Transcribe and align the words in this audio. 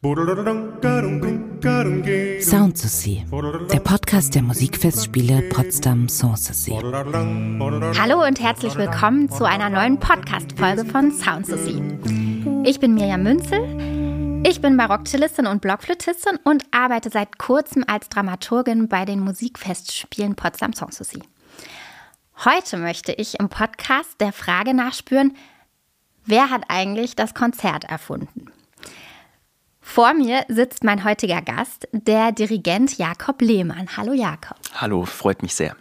Sound 0.00 0.12
der 3.72 3.80
Podcast 3.80 4.32
der 4.32 4.42
Musikfestspiele 4.42 5.48
Potsdam 5.48 6.08
Sanssouci. 6.08 6.70
Hallo 7.98 8.24
und 8.24 8.38
herzlich 8.38 8.76
willkommen 8.76 9.28
zu 9.28 9.42
einer 9.42 9.68
neuen 9.68 9.98
Podcast-Folge 9.98 10.84
von 10.84 11.10
Soundsouci. 11.10 11.82
Ich 12.64 12.78
bin 12.78 12.94
Mirjam 12.94 13.24
Münzel. 13.24 14.44
Ich 14.46 14.60
bin 14.60 14.76
Barockcellistin 14.76 15.48
und 15.48 15.62
Blockflötistin 15.62 16.38
und 16.44 16.62
arbeite 16.70 17.10
seit 17.10 17.36
kurzem 17.38 17.82
als 17.88 18.08
Dramaturgin 18.08 18.86
bei 18.86 19.04
den 19.04 19.18
Musikfestspielen 19.18 20.36
Potsdam 20.36 20.74
Sanssouci. 20.74 21.24
Heute 22.44 22.76
möchte 22.76 23.10
ich 23.10 23.40
im 23.40 23.48
Podcast 23.48 24.20
der 24.20 24.32
Frage 24.32 24.74
nachspüren, 24.74 25.36
wer 26.24 26.50
hat 26.50 26.62
eigentlich 26.68 27.16
das 27.16 27.34
Konzert 27.34 27.82
erfunden? 27.82 28.52
Vor 29.90 30.12
mir 30.12 30.44
sitzt 30.48 30.84
mein 30.84 31.02
heutiger 31.02 31.40
Gast, 31.40 31.88
der 31.92 32.30
Dirigent 32.30 32.98
Jakob 32.98 33.40
Lehmann. 33.40 33.88
Hallo 33.96 34.12
Jakob. 34.12 34.58
Hallo, 34.74 35.06
freut 35.06 35.40
mich 35.40 35.54
sehr. 35.54 35.74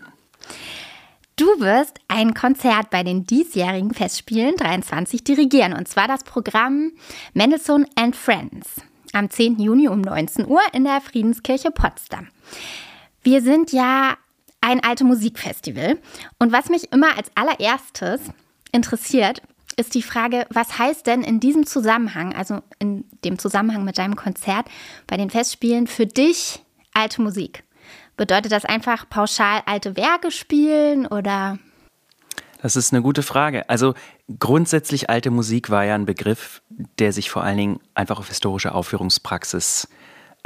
Du 1.35 1.45
wirst 1.59 1.99
ein 2.07 2.33
Konzert 2.33 2.89
bei 2.89 3.03
den 3.03 3.25
diesjährigen 3.25 3.93
Festspielen 3.93 4.55
23 4.55 5.25
dirigieren, 5.25 5.73
und 5.73 5.89
zwar 5.89 6.07
das 6.07 6.23
Programm 6.23 6.93
Mendelssohn 7.33 7.85
and 7.95 8.15
Friends 8.15 8.81
am 9.11 9.29
10. 9.29 9.59
Juni 9.59 9.89
um 9.89 9.99
19 9.99 10.47
Uhr 10.47 10.61
in 10.71 10.85
der 10.85 11.01
Friedenskirche 11.01 11.69
Potsdam. 11.69 12.29
Wir 13.23 13.41
sind 13.41 13.73
ja 13.73 14.15
ein 14.61 14.81
alte 14.81 15.03
Musikfestival 15.03 15.99
und 16.39 16.53
was 16.53 16.69
mich 16.69 16.93
immer 16.93 17.17
als 17.17 17.29
allererstes 17.35 18.21
interessiert, 18.71 19.41
ist 19.77 19.93
die 19.93 20.01
Frage, 20.01 20.45
was 20.49 20.77
heißt 20.77 21.07
denn 21.07 21.21
in 21.21 21.39
diesem 21.39 21.65
Zusammenhang, 21.65 22.33
also 22.33 22.61
in 22.79 23.05
dem 23.23 23.39
Zusammenhang 23.39 23.85
mit 23.85 23.97
deinem 23.97 24.15
Konzert 24.15 24.67
bei 25.05 25.17
den 25.17 25.29
Festspielen 25.29 25.87
für 25.87 26.07
dich 26.07 26.63
alte 26.93 27.21
Musik? 27.21 27.63
Bedeutet 28.17 28.51
das 28.51 28.65
einfach 28.65 29.07
pauschal 29.07 29.61
alte 29.67 29.95
Werke 29.95 30.31
spielen 30.31 31.05
oder? 31.05 31.59
Das 32.61 32.75
ist 32.75 32.91
eine 32.91 33.03
gute 33.03 33.21
Frage. 33.21 33.69
Also 33.69 33.93
grundsätzlich 34.39 35.11
alte 35.11 35.29
Musik 35.29 35.69
war 35.69 35.85
ja 35.85 35.93
ein 35.93 36.05
Begriff, 36.05 36.63
der 36.97 37.13
sich 37.13 37.29
vor 37.29 37.43
allen 37.43 37.57
Dingen 37.57 37.79
einfach 37.93 38.17
auf 38.17 38.29
historische 38.29 38.73
Aufführungspraxis 38.73 39.87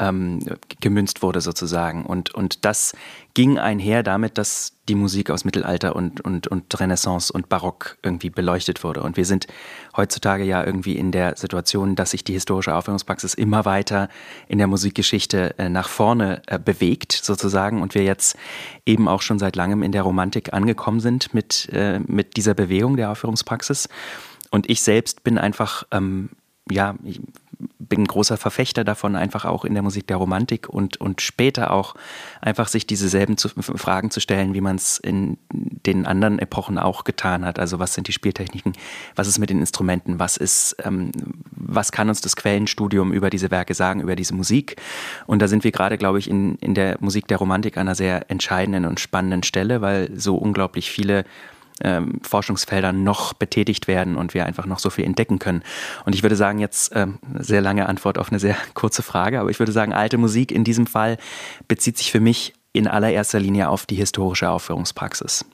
ähm, 0.02 0.39
gemünzt 0.80 1.21
wurde 1.21 1.39
sozusagen. 1.39 2.05
Und, 2.05 2.33
und 2.33 2.66
das 2.66 2.94
ging 3.35 3.59
einher 3.59 4.02
damit, 4.03 4.38
dass 4.38 4.73
die 4.89 4.95
Musik 4.95 5.30
aus 5.30 5.45
Mittelalter 5.45 5.95
und, 5.95 6.19
und, 6.21 6.47
und 6.47 6.80
Renaissance 6.80 7.31
und 7.31 7.47
Barock 7.47 7.97
irgendwie 8.02 8.31
beleuchtet 8.31 8.83
wurde. 8.83 9.03
Und 9.03 9.16
wir 9.16 9.25
sind 9.25 9.45
heutzutage 9.95 10.44
ja 10.44 10.66
irgendwie 10.66 10.97
in 10.97 11.11
der 11.11 11.38
Situation, 11.38 11.95
dass 11.95 12.11
sich 12.11 12.23
die 12.23 12.33
historische 12.33 12.75
Aufführungspraxis 12.75 13.35
immer 13.35 13.63
weiter 13.63 14.09
in 14.47 14.57
der 14.57 14.67
Musikgeschichte 14.67 15.57
äh, 15.59 15.69
nach 15.69 15.88
vorne 15.88 16.41
äh, 16.47 16.57
bewegt 16.57 17.13
sozusagen 17.13 17.81
und 17.81 17.94
wir 17.94 18.03
jetzt 18.03 18.35
eben 18.85 19.07
auch 19.07 19.22
schon 19.22 19.38
seit 19.38 19.55
langem 19.55 19.83
in 19.83 19.91
der 19.91 20.02
Romantik 20.02 20.52
angekommen 20.52 20.99
sind 20.99 21.33
mit, 21.33 21.69
äh, 21.72 21.99
mit 21.99 22.35
dieser 22.38 22.55
Bewegung 22.55 22.97
der 22.97 23.11
Aufführungspraxis. 23.11 23.88
Und 24.49 24.69
ich 24.69 24.81
selbst 24.81 25.23
bin 25.23 25.38
einfach 25.38 25.83
ähm, 25.91 26.31
ja, 26.69 26.95
bin 27.79 28.05
großer 28.05 28.37
Verfechter 28.37 28.83
davon, 28.83 29.15
einfach 29.15 29.45
auch 29.45 29.65
in 29.65 29.73
der 29.73 29.83
Musik 29.83 30.07
der 30.07 30.17
Romantik 30.17 30.69
und, 30.69 30.97
und 30.97 31.21
später 31.21 31.71
auch 31.71 31.95
einfach 32.41 32.67
sich 32.67 32.87
dieselben 32.87 33.37
zu, 33.37 33.49
Fragen 33.49 34.11
zu 34.11 34.19
stellen, 34.19 34.53
wie 34.53 34.61
man 34.61 34.75
es 34.75 34.97
in 34.97 35.37
den 35.51 36.05
anderen 36.05 36.39
Epochen 36.39 36.77
auch 36.77 37.03
getan 37.03 37.45
hat. 37.45 37.59
Also 37.59 37.79
was 37.79 37.93
sind 37.93 38.07
die 38.07 38.13
Spieltechniken, 38.13 38.73
was 39.15 39.27
ist 39.27 39.39
mit 39.39 39.49
den 39.49 39.59
Instrumenten, 39.59 40.19
was 40.19 40.37
ist, 40.37 40.75
ähm, 40.83 41.11
was 41.51 41.91
kann 41.91 42.09
uns 42.09 42.21
das 42.21 42.35
Quellenstudium 42.35 43.11
über 43.13 43.29
diese 43.29 43.51
Werke 43.51 43.73
sagen, 43.73 44.01
über 44.01 44.15
diese 44.15 44.33
Musik? 44.33 44.75
Und 45.27 45.41
da 45.41 45.47
sind 45.47 45.63
wir 45.63 45.71
gerade, 45.71 45.97
glaube 45.97 46.19
ich, 46.19 46.29
in, 46.29 46.55
in 46.55 46.73
der 46.73 46.97
Musik 46.99 47.27
der 47.27 47.37
Romantik 47.37 47.77
an 47.77 47.87
einer 47.87 47.95
sehr 47.95 48.29
entscheidenden 48.29 48.85
und 48.85 48.99
spannenden 48.99 49.43
Stelle, 49.43 49.81
weil 49.81 50.09
so 50.15 50.35
unglaublich 50.35 50.91
viele 50.91 51.25
ähm, 51.84 52.19
Forschungsfeldern 52.22 53.03
noch 53.03 53.34
betätigt 53.34 53.88
werden 53.88 54.16
und 54.16 54.34
wir 54.34 54.46
einfach 54.46 54.66
noch 54.66 54.80
so 54.80 54.90
viel 54.90 55.06
entdecken 55.06 55.40
können. 55.40 55.64
Und 56.06 56.16
ich 56.16 56.24
würde 56.24 56.36
sagen, 56.36 56.59
jetzt 56.59 56.92
ähm, 56.96 57.19
sehr 57.40 57.62
lange 57.62 57.88
Antwort 57.88 58.18
auf 58.18 58.30
eine 58.30 58.40
sehr 58.40 58.56
kurze 58.74 59.03
Frage, 59.03 59.40
aber 59.40 59.50
ich 59.50 59.59
würde 59.59 59.72
sagen, 59.72 59.94
alte 59.94 60.18
Musik 60.18 60.52
in 60.52 60.64
diesem 60.64 60.88
Fall 60.88 61.18
bezieht 61.68 61.97
sich 61.97 62.12
für 62.12 62.19
mich 62.19 62.53
in 62.74 62.88
allererster 62.88 63.40
Linie 63.40 63.69
auf 63.69 63.86
die 63.86 63.96
historische 63.96 64.50
Aufführungspraxis. 64.50 65.46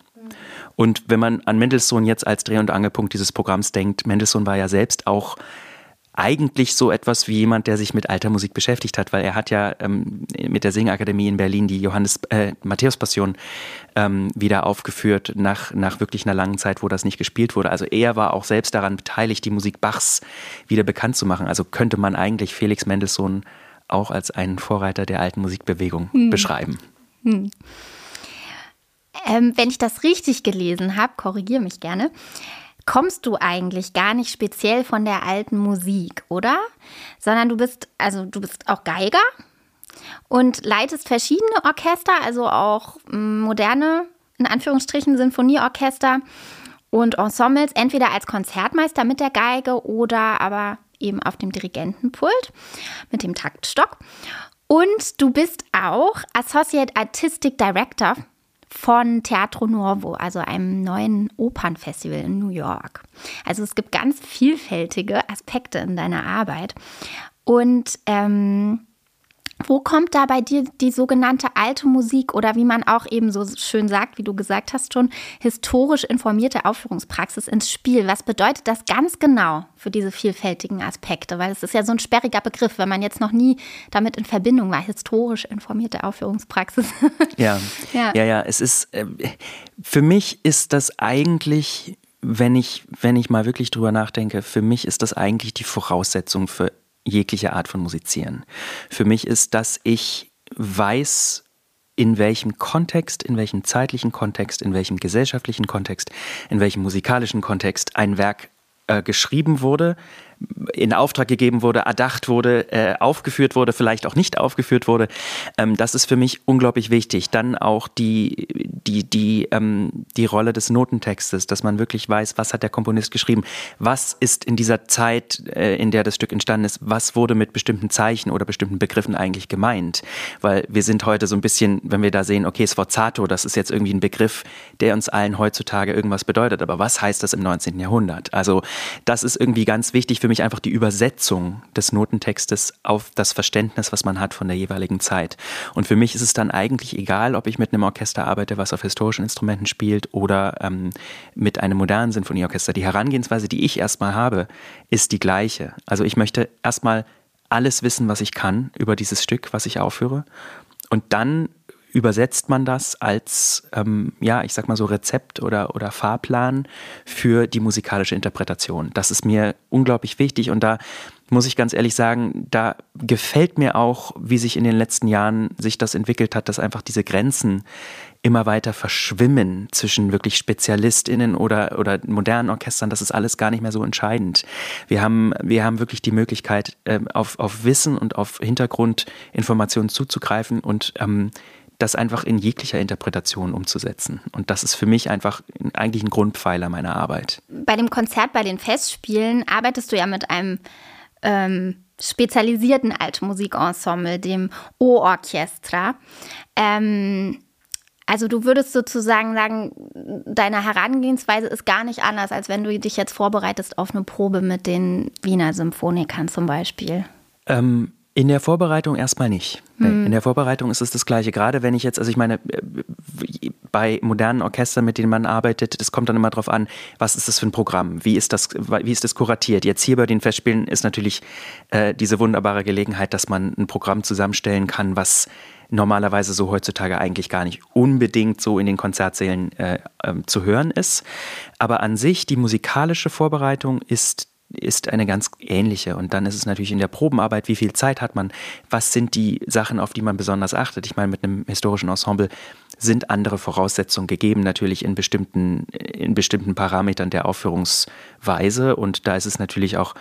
Und 0.76 1.04
wenn 1.08 1.20
man 1.20 1.42
an 1.46 1.58
Mendelssohn 1.58 2.06
jetzt 2.06 2.28
als 2.28 2.44
Dreh- 2.44 2.60
und 2.60 2.70
Angelpunkt 2.70 3.14
dieses 3.14 3.32
Programms 3.32 3.72
denkt, 3.72 4.06
Mendelssohn 4.06 4.46
war 4.46 4.58
ja 4.58 4.68
selbst 4.68 5.08
auch 5.08 5.38
eigentlich 6.18 6.76
so 6.76 6.92
etwas 6.92 7.28
wie 7.28 7.38
jemand, 7.38 7.68
der 7.68 7.78
sich 7.78 7.94
mit 7.94 8.10
alter 8.10 8.32
Musik 8.32 8.56
beschäftigt 8.56 8.98
hat, 8.98 9.14
weil 9.14 9.24
er 9.24 9.36
hat 9.36 9.52
ja 9.52 9.76
ähm, 9.80 10.26
mit 10.50 10.64
der 10.64 10.72
Singakademie 10.72 11.28
in 11.28 11.38
Berlin 11.38 11.68
die 11.68 11.80
Johannes 11.80 12.20
äh, 12.30 12.54
Matthäus 12.64 12.98
Passion 12.98 13.38
ähm, 13.96 14.32
wieder 14.34 14.66
aufgeführt 14.66 15.34
nach 15.36 15.74
nach 15.76 16.00
wirklich 16.00 16.26
einer 16.26 16.34
langen 16.34 16.58
Zeit, 16.58 16.82
wo 16.82 16.88
das 16.88 17.06
nicht 17.06 17.20
gespielt 17.20 17.56
wurde. 17.56 17.70
Also 17.70 17.86
er 17.86 18.16
war 18.16 18.34
auch 18.34 18.46
selbst 18.46 18.74
daran 18.74 18.98
beteiligt, 18.98 19.46
die 19.46 19.52
Musik 19.52 19.80
Bachs 19.80 20.22
wieder 20.68 20.82
bekannt 20.82 21.16
zu 21.16 21.28
machen. 21.28 21.46
Also 21.46 21.64
könnte 21.64 21.98
man 21.98 22.16
eigentlich 22.16 22.56
Felix 22.56 22.88
Mendelssohn 22.88 23.44
auch 23.88 24.10
als 24.10 24.32
einen 24.32 24.58
Vorreiter 24.58 25.06
der 25.06 25.22
alten 25.22 25.42
Musikbewegung 25.42 26.10
hm. 26.12 26.30
beschreiben. 26.32 26.80
Hm. 27.24 27.52
Ähm, 29.28 29.54
wenn 29.56 29.70
ich 29.70 29.78
das 29.78 30.04
richtig 30.04 30.42
gelesen 30.42 30.96
habe, 30.96 31.14
korrigiere 31.16 31.62
mich 31.62 31.80
gerne 31.80 32.10
kommst 32.88 33.28
du 33.28 33.38
eigentlich 33.40 33.94
gar 33.94 34.16
nicht 34.16 34.32
speziell 34.32 34.84
von 34.84 35.06
der 35.06 35.24
alten 35.24 35.58
Musik, 35.58 36.24
oder? 36.30 36.58
Sondern 37.20 37.50
du 37.50 37.58
bist, 37.58 37.88
also 38.00 38.26
du 38.26 38.42
bist 38.42 38.68
auch 38.68 38.84
Geiger 38.84 39.22
und 40.30 40.66
leitest 40.66 41.08
verschiedene 41.08 41.64
Orchester, 41.64 42.14
also 42.24 42.50
auch 42.50 42.98
mm, 43.12 43.42
moderne, 43.42 44.06
in 44.40 44.48
Anführungsstrichen, 44.48 45.18
Sinfonieorchester 45.18 46.22
und 46.90 47.18
Ensembles, 47.18 47.74
entweder 47.74 48.12
als 48.12 48.26
Konzertmeister 48.26 49.04
mit 49.04 49.20
der 49.20 49.30
Geige 49.30 49.86
oder 49.86 50.42
aber 50.42 50.80
eben 51.00 51.22
auf 51.22 51.38
dem 51.38 51.52
Dirigentenpult 51.52 52.54
mit 53.12 53.22
dem 53.22 53.36
Taktstock. 53.36 53.98
Und 54.68 55.22
du 55.22 55.32
bist 55.32 55.66
auch 55.72 56.22
Associate 56.34 56.96
Artistic 56.96 57.58
Director 57.58 58.16
von 58.70 59.24
Teatro 59.24 59.68
Nuovo, 59.68 60.14
also 60.14 60.40
einem 60.40 60.82
neuen 60.82 61.32
Opernfestival 61.38 62.20
in 62.20 62.40
New 62.40 62.50
York. 62.50 63.04
Also 63.46 63.64
es 63.64 63.76
gibt 63.76 63.92
ganz 63.92 64.20
vielfältige 64.20 65.30
Aspekte 65.30 65.80
in 65.80 65.96
deiner 65.96 66.26
Arbeit. 66.26 66.76
Und 67.44 68.00
ähm, 68.06 68.87
wo 69.66 69.80
kommt 69.80 70.14
da 70.14 70.26
bei 70.26 70.42
dir 70.42 70.64
die 70.82 70.92
sogenannte 70.92 71.48
alte 71.56 71.88
Musik 71.88 72.34
oder 72.34 72.56
wie 72.56 72.66
man 72.66 72.84
auch 72.84 73.06
eben 73.10 73.32
so 73.32 73.46
schön 73.56 73.88
sagt, 73.88 74.18
wie 74.18 74.24
du 74.24 74.34
gesagt 74.36 74.74
hast 74.74 74.94
schon, 74.94 75.10
historisch 75.40 76.04
informierte 76.04 76.66
Aufführungspraxis 76.66 77.48
ins 77.48 77.72
Spiel? 77.72 78.08
Was 78.08 78.24
bedeutet 78.24 78.68
das 78.68 78.86
ganz 78.86 79.20
genau 79.20 79.66
für 79.76 79.90
diese 79.90 80.12
vielfältigen 80.12 80.82
Aspekte? 80.82 81.40
Weil 81.40 81.52
es 81.52 81.64
ist 81.64 81.74
ja 81.74 81.84
so 81.84 81.92
ein 81.92 82.00
sperriger 82.00 82.42
Begriff, 82.42 82.78
wenn 82.78 82.90
man 82.90 83.02
jetzt 83.02 83.20
noch 83.20 83.32
nie 83.32 83.58
damit 83.90 84.18
in 84.18 84.26
Verbindung 84.26 84.70
war, 84.70 84.82
historisch 84.82 85.46
informierte 85.46 86.04
Aufführungspraxis. 86.04 86.88
Ja, 87.38 87.60
ja, 87.94 88.12
ja, 88.16 88.24
ja. 88.24 88.42
es 88.42 88.62
ist, 88.62 88.94
äh, 88.94 89.06
für 89.82 90.02
mich 90.02 90.44
ist 90.44 90.74
das 90.74 90.98
eigentlich, 90.98 91.98
wenn 92.22 92.56
ich, 92.56 92.84
wenn 93.00 93.16
ich 93.16 93.30
mal 93.30 93.46
wirklich 93.46 93.70
drüber 93.70 93.92
nachdenke, 93.92 94.42
für 94.42 94.62
mich 94.62 94.88
ist 94.88 95.02
das 95.02 95.14
eigentlich 95.14 95.54
die 95.54 95.64
Voraussetzung 95.64 96.48
für 96.48 96.72
jegliche 97.08 97.54
Art 97.54 97.68
von 97.68 97.82
Musizieren. 97.82 98.44
Für 98.90 99.06
mich 99.06 99.26
ist, 99.26 99.54
dass 99.54 99.80
ich 99.84 100.32
weiß, 100.56 101.44
in 101.96 102.18
welchem 102.18 102.58
Kontext, 102.58 103.24
in 103.24 103.38
welchem 103.38 103.64
zeitlichen 103.64 104.12
Kontext, 104.12 104.62
in 104.62 104.74
welchem 104.74 104.98
gesellschaftlichen 104.98 105.68
Kontext, 105.68 106.12
in 106.50 106.60
welchem 106.60 106.84
musikalischen 106.84 107.42
Kontext 107.42 107.96
ein 107.96 108.18
Werk 108.18 108.50
äh, 108.86 109.02
geschrieben 109.02 109.62
wurde, 109.62 109.98
in 110.74 110.94
Auftrag 110.94 111.28
gegeben 111.28 111.62
wurde, 111.62 111.80
erdacht 111.80 112.30
wurde, 112.30 112.72
äh, 112.72 112.96
aufgeführt 113.00 113.56
wurde, 113.56 113.74
vielleicht 113.74 114.06
auch 114.06 114.16
nicht 114.16 114.38
aufgeführt 114.38 114.88
wurde. 114.88 115.08
Ähm, 115.58 115.76
das 115.76 115.96
ist 115.96 116.06
für 116.06 116.16
mich 116.16 116.42
unglaublich 116.46 116.90
wichtig. 116.90 117.30
Dann 117.30 117.56
auch 117.56 117.88
die, 117.88 118.48
die, 118.88 119.04
die, 119.04 119.48
ähm, 119.52 120.06
die 120.16 120.26
Rolle 120.26 120.54
des 120.54 120.70
Notentextes, 120.70 121.48
dass 121.48 121.64
man 121.64 121.80
wirklich 121.80 122.08
weiß, 122.08 122.38
was 122.38 122.54
hat 122.54 122.64
der 122.64 122.70
Komponist 122.70 123.12
geschrieben, 123.12 123.44
was 123.80 124.16
ist 124.20 124.46
in 124.46 124.56
dieser 124.56 124.88
Zeit, 124.88 125.44
äh, 125.56 125.76
in 125.76 125.92
der 125.92 126.04
das 126.04 126.16
Stück 126.16 126.32
entstanden 126.32 126.66
ist, 126.66 126.80
was 126.82 127.16
wurde 127.16 127.36
mit 127.36 127.54
bestimmten 127.54 127.90
Zeichen 127.90 128.32
oder 128.32 128.46
bestimmten 128.46 128.80
Begriffen 128.80 129.16
eigentlich 129.16 129.48
gemeint. 129.48 130.04
Weil 130.42 130.66
wir 130.70 130.84
sind 130.84 131.06
heute 131.06 131.28
so 131.28 131.36
ein 131.36 131.42
bisschen, 131.42 131.82
wenn 131.84 132.02
wir 132.02 132.12
da 132.12 132.24
sehen, 132.24 132.46
okay, 132.46 132.68
Sforzato, 132.68 133.28
das 133.28 133.46
ist 133.46 133.56
jetzt 133.56 133.72
irgendwie 133.72 133.94
ein 133.94 134.00
Begriff, 134.00 134.44
der 134.80 134.94
uns 134.94 135.10
allen 135.10 135.38
heutzutage 135.38 135.94
irgendwas 135.94 136.24
bedeutet. 136.24 136.62
Aber 136.62 136.80
was 136.80 137.02
heißt 137.02 137.24
das 137.24 137.34
im 137.34 137.42
19. 137.42 137.80
Jahrhundert? 137.80 138.34
Also 138.34 138.62
das 139.06 139.24
ist 139.24 139.36
irgendwie 139.36 139.66
ganz 139.66 139.94
wichtig 139.94 140.20
für 140.20 140.27
für 140.28 140.30
mich 140.30 140.44
einfach 140.44 140.60
die 140.60 140.72
Übersetzung 140.72 141.62
des 141.74 141.94
Notentextes 141.94 142.74
auf 142.84 143.12
das 143.16 143.32
Verständnis, 143.32 143.94
was 143.94 144.04
man 144.04 144.20
hat 144.20 144.34
von 144.34 144.50
der 144.50 144.58
jeweiligen 144.58 145.00
Zeit. 145.00 145.38
Und 145.74 145.88
für 145.88 145.96
mich 145.96 146.16
ist 146.16 146.22
es 146.22 146.34
dann 146.34 146.52
eigentlich 146.52 146.98
egal, 146.98 147.34
ob 147.34 147.48
ich 147.48 147.58
mit 147.58 147.72
einem 147.72 147.84
Orchester 147.84 148.28
arbeite, 148.28 148.58
was 148.58 148.74
auf 148.74 148.82
historischen 148.82 149.24
Instrumenten 149.24 149.68
spielt 149.68 150.14
oder 150.14 150.58
ähm, 150.60 150.90
mit 151.34 151.62
einem 151.62 151.78
modernen 151.78 152.12
Sinfonieorchester. 152.12 152.74
Die 152.74 152.84
Herangehensweise, 152.84 153.48
die 153.48 153.64
ich 153.64 153.80
erstmal 153.80 154.16
habe, 154.16 154.50
ist 154.90 155.14
die 155.14 155.20
gleiche. 155.20 155.74
Also 155.86 156.04
ich 156.04 156.18
möchte 156.18 156.50
erstmal 156.62 157.06
alles 157.48 157.82
wissen, 157.82 158.10
was 158.10 158.20
ich 158.20 158.34
kann 158.34 158.72
über 158.78 158.98
dieses 158.98 159.24
Stück, 159.24 159.54
was 159.54 159.66
ich 159.66 159.80
aufführe. 159.80 160.26
Und 160.90 161.06
dann 161.08 161.48
übersetzt 161.94 162.50
man 162.50 162.66
das 162.66 163.00
als, 163.02 163.68
ähm, 163.74 164.14
ja, 164.20 164.44
ich 164.44 164.54
sag 164.54 164.68
mal 164.68 164.78
so 164.78 164.86
Rezept 164.86 165.42
oder, 165.42 165.76
oder 165.76 165.92
Fahrplan 165.92 166.68
für 167.06 167.48
die 167.48 167.60
musikalische 167.60 168.16
Interpretation. 168.16 168.92
Das 168.94 169.12
ist 169.12 169.26
mir 169.26 169.56
unglaublich 169.70 170.20
wichtig 170.20 170.50
und 170.52 170.62
da 170.62 170.78
muss 171.30 171.46
ich 171.46 171.56
ganz 171.56 171.74
ehrlich 171.74 171.94
sagen, 171.94 172.48
da 172.50 172.78
gefällt 172.96 173.58
mir 173.58 173.76
auch, 173.76 174.14
wie 174.18 174.38
sich 174.38 174.56
in 174.56 174.64
den 174.64 174.76
letzten 174.76 175.08
Jahren 175.08 175.50
sich 175.58 175.78
das 175.78 175.94
entwickelt 175.94 176.36
hat, 176.36 176.48
dass 176.48 176.60
einfach 176.60 176.82
diese 176.82 177.04
Grenzen 177.04 177.64
immer 178.22 178.46
weiter 178.46 178.74
verschwimmen 178.74 179.68
zwischen 179.72 180.12
wirklich 180.12 180.38
SpezialistInnen 180.38 181.36
oder, 181.36 181.80
oder 181.80 182.00
modernen 182.06 182.50
Orchestern. 182.50 182.90
Das 182.90 183.02
ist 183.02 183.12
alles 183.12 183.38
gar 183.38 183.52
nicht 183.52 183.62
mehr 183.62 183.72
so 183.72 183.84
entscheidend. 183.84 184.46
Wir 184.88 185.02
haben, 185.02 185.34
wir 185.42 185.64
haben 185.64 185.80
wirklich 185.80 186.02
die 186.02 186.12
Möglichkeit, 186.12 186.78
ähm, 186.86 187.08
auf, 187.10 187.40
auf 187.40 187.64
Wissen 187.64 187.98
und 187.98 188.16
auf 188.16 188.40
Hintergrundinformationen 188.42 189.90
zuzugreifen 189.90 190.62
und 190.62 190.94
ähm, 191.00 191.32
das 191.78 191.96
einfach 191.96 192.24
in 192.24 192.38
jeglicher 192.38 192.80
Interpretation 192.80 193.54
umzusetzen. 193.54 194.22
Und 194.32 194.50
das 194.50 194.64
ist 194.64 194.76
für 194.76 194.88
mich 194.88 195.10
einfach 195.10 195.42
eigentlich 195.74 196.04
ein 196.04 196.10
Grundpfeiler 196.10 196.70
meiner 196.70 196.96
Arbeit. 196.96 197.42
Bei 197.50 197.76
dem 197.76 197.90
Konzert, 197.90 198.34
bei 198.34 198.44
den 198.44 198.58
Festspielen 198.58 199.48
arbeitest 199.48 199.92
du 199.92 199.98
ja 199.98 200.08
mit 200.08 200.30
einem 200.32 200.60
ähm, 201.22 201.84
spezialisierten 202.00 202.92
Altmusikensemble, 202.92 204.20
dem 204.20 204.50
O-Orchestra. 204.80 205.96
Ähm, 206.56 207.40
also 208.08 208.28
du 208.28 208.46
würdest 208.46 208.72
sozusagen 208.72 209.36
sagen, 209.36 209.72
deine 210.26 210.64
Herangehensweise 210.64 211.48
ist 211.48 211.66
gar 211.66 211.84
nicht 211.84 212.04
anders, 212.04 212.32
als 212.32 212.48
wenn 212.48 212.64
du 212.64 212.80
dich 212.80 212.98
jetzt 212.98 213.12
vorbereitest 213.12 213.78
auf 213.78 213.94
eine 213.94 214.04
Probe 214.04 214.42
mit 214.42 214.66
den 214.66 215.12
Wiener 215.22 215.54
Symphonikern 215.54 216.30
zum 216.30 216.46
Beispiel. 216.46 217.06
Ähm, 217.48 217.92
in 218.18 218.30
der 218.30 218.40
Vorbereitung 218.40 218.96
erstmal 218.96 219.30
nicht. 219.30 219.62
Mhm. 219.78 220.08
In 220.08 220.12
der 220.12 220.24
Vorbereitung 220.24 220.72
ist 220.72 220.82
es 220.82 220.90
das 220.90 221.06
Gleiche. 221.06 221.32
Gerade 221.32 221.62
wenn 221.62 221.76
ich 221.76 221.84
jetzt, 221.84 222.00
also 222.00 222.10
ich 222.10 222.18
meine, 222.18 222.40
bei 223.72 224.00
modernen 224.02 224.42
Orchestern, 224.42 224.86
mit 224.86 224.98
denen 224.98 225.12
man 225.12 225.28
arbeitet, 225.28 225.80
das 225.80 225.92
kommt 225.92 226.10
dann 226.10 226.16
immer 226.16 226.32
darauf 226.32 226.50
an, 226.50 226.68
was 226.98 227.16
ist 227.16 227.28
das 227.28 227.38
für 227.38 227.46
ein 227.46 227.52
Programm? 227.52 228.04
Wie 228.04 228.18
ist 228.18 228.34
das, 228.34 228.50
wie 228.56 228.92
ist 228.92 229.04
das 229.04 229.14
kuratiert? 229.14 229.66
Jetzt 229.66 229.84
hier 229.84 229.98
bei 229.98 230.08
den 230.08 230.20
Festspielen 230.20 230.68
ist 230.68 230.84
natürlich 230.84 231.22
äh, 231.70 231.94
diese 231.94 232.18
wunderbare 232.20 232.64
Gelegenheit, 232.64 233.14
dass 233.14 233.30
man 233.30 233.54
ein 233.56 233.68
Programm 233.68 234.02
zusammenstellen 234.02 234.66
kann, 234.66 234.96
was 234.96 235.28
normalerweise 235.70 236.34
so 236.34 236.50
heutzutage 236.50 236.98
eigentlich 236.98 237.30
gar 237.30 237.46
nicht 237.46 237.62
unbedingt 237.74 238.42
so 238.42 238.58
in 238.58 238.66
den 238.66 238.78
Konzertsälen 238.78 239.52
äh, 239.60 239.78
äh, 240.02 240.14
zu 240.26 240.44
hören 240.44 240.72
ist. 240.72 241.04
Aber 241.60 241.84
an 241.84 241.98
sich, 241.98 242.26
die 242.26 242.36
musikalische 242.36 243.12
Vorbereitung 243.12 243.80
ist 243.84 244.28
ist 244.50 244.90
eine 244.90 245.06
ganz 245.06 245.30
ähnliche. 245.40 245.96
Und 245.98 246.14
dann 246.14 246.26
ist 246.26 246.36
es 246.36 246.46
natürlich 246.46 246.72
in 246.72 246.80
der 246.80 246.88
Probenarbeit, 246.88 247.48
wie 247.48 247.56
viel 247.56 247.74
Zeit 247.74 248.02
hat 248.02 248.16
man, 248.16 248.32
was 248.70 248.94
sind 248.94 249.16
die 249.16 249.42
Sachen, 249.48 249.80
auf 249.80 249.94
die 249.94 250.02
man 250.02 250.18
besonders 250.18 250.54
achtet. 250.54 250.86
Ich 250.86 250.96
meine, 250.96 251.10
mit 251.10 251.24
einem 251.24 251.44
historischen 251.48 251.90
Ensemble 251.90 252.30
sind 252.78 253.10
andere 253.10 253.38
Voraussetzungen 253.38 254.08
gegeben, 254.08 254.42
natürlich 254.42 254.86
in 254.86 254.96
bestimmten, 254.96 255.66
in 255.74 256.14
bestimmten 256.14 256.56
Parametern 256.56 257.10
der 257.10 257.26
Aufführungsweise. 257.26 258.76
Und 258.76 259.08
da 259.08 259.16
ist 259.16 259.26
es 259.26 259.40
natürlich 259.40 259.78
auch 259.78 259.96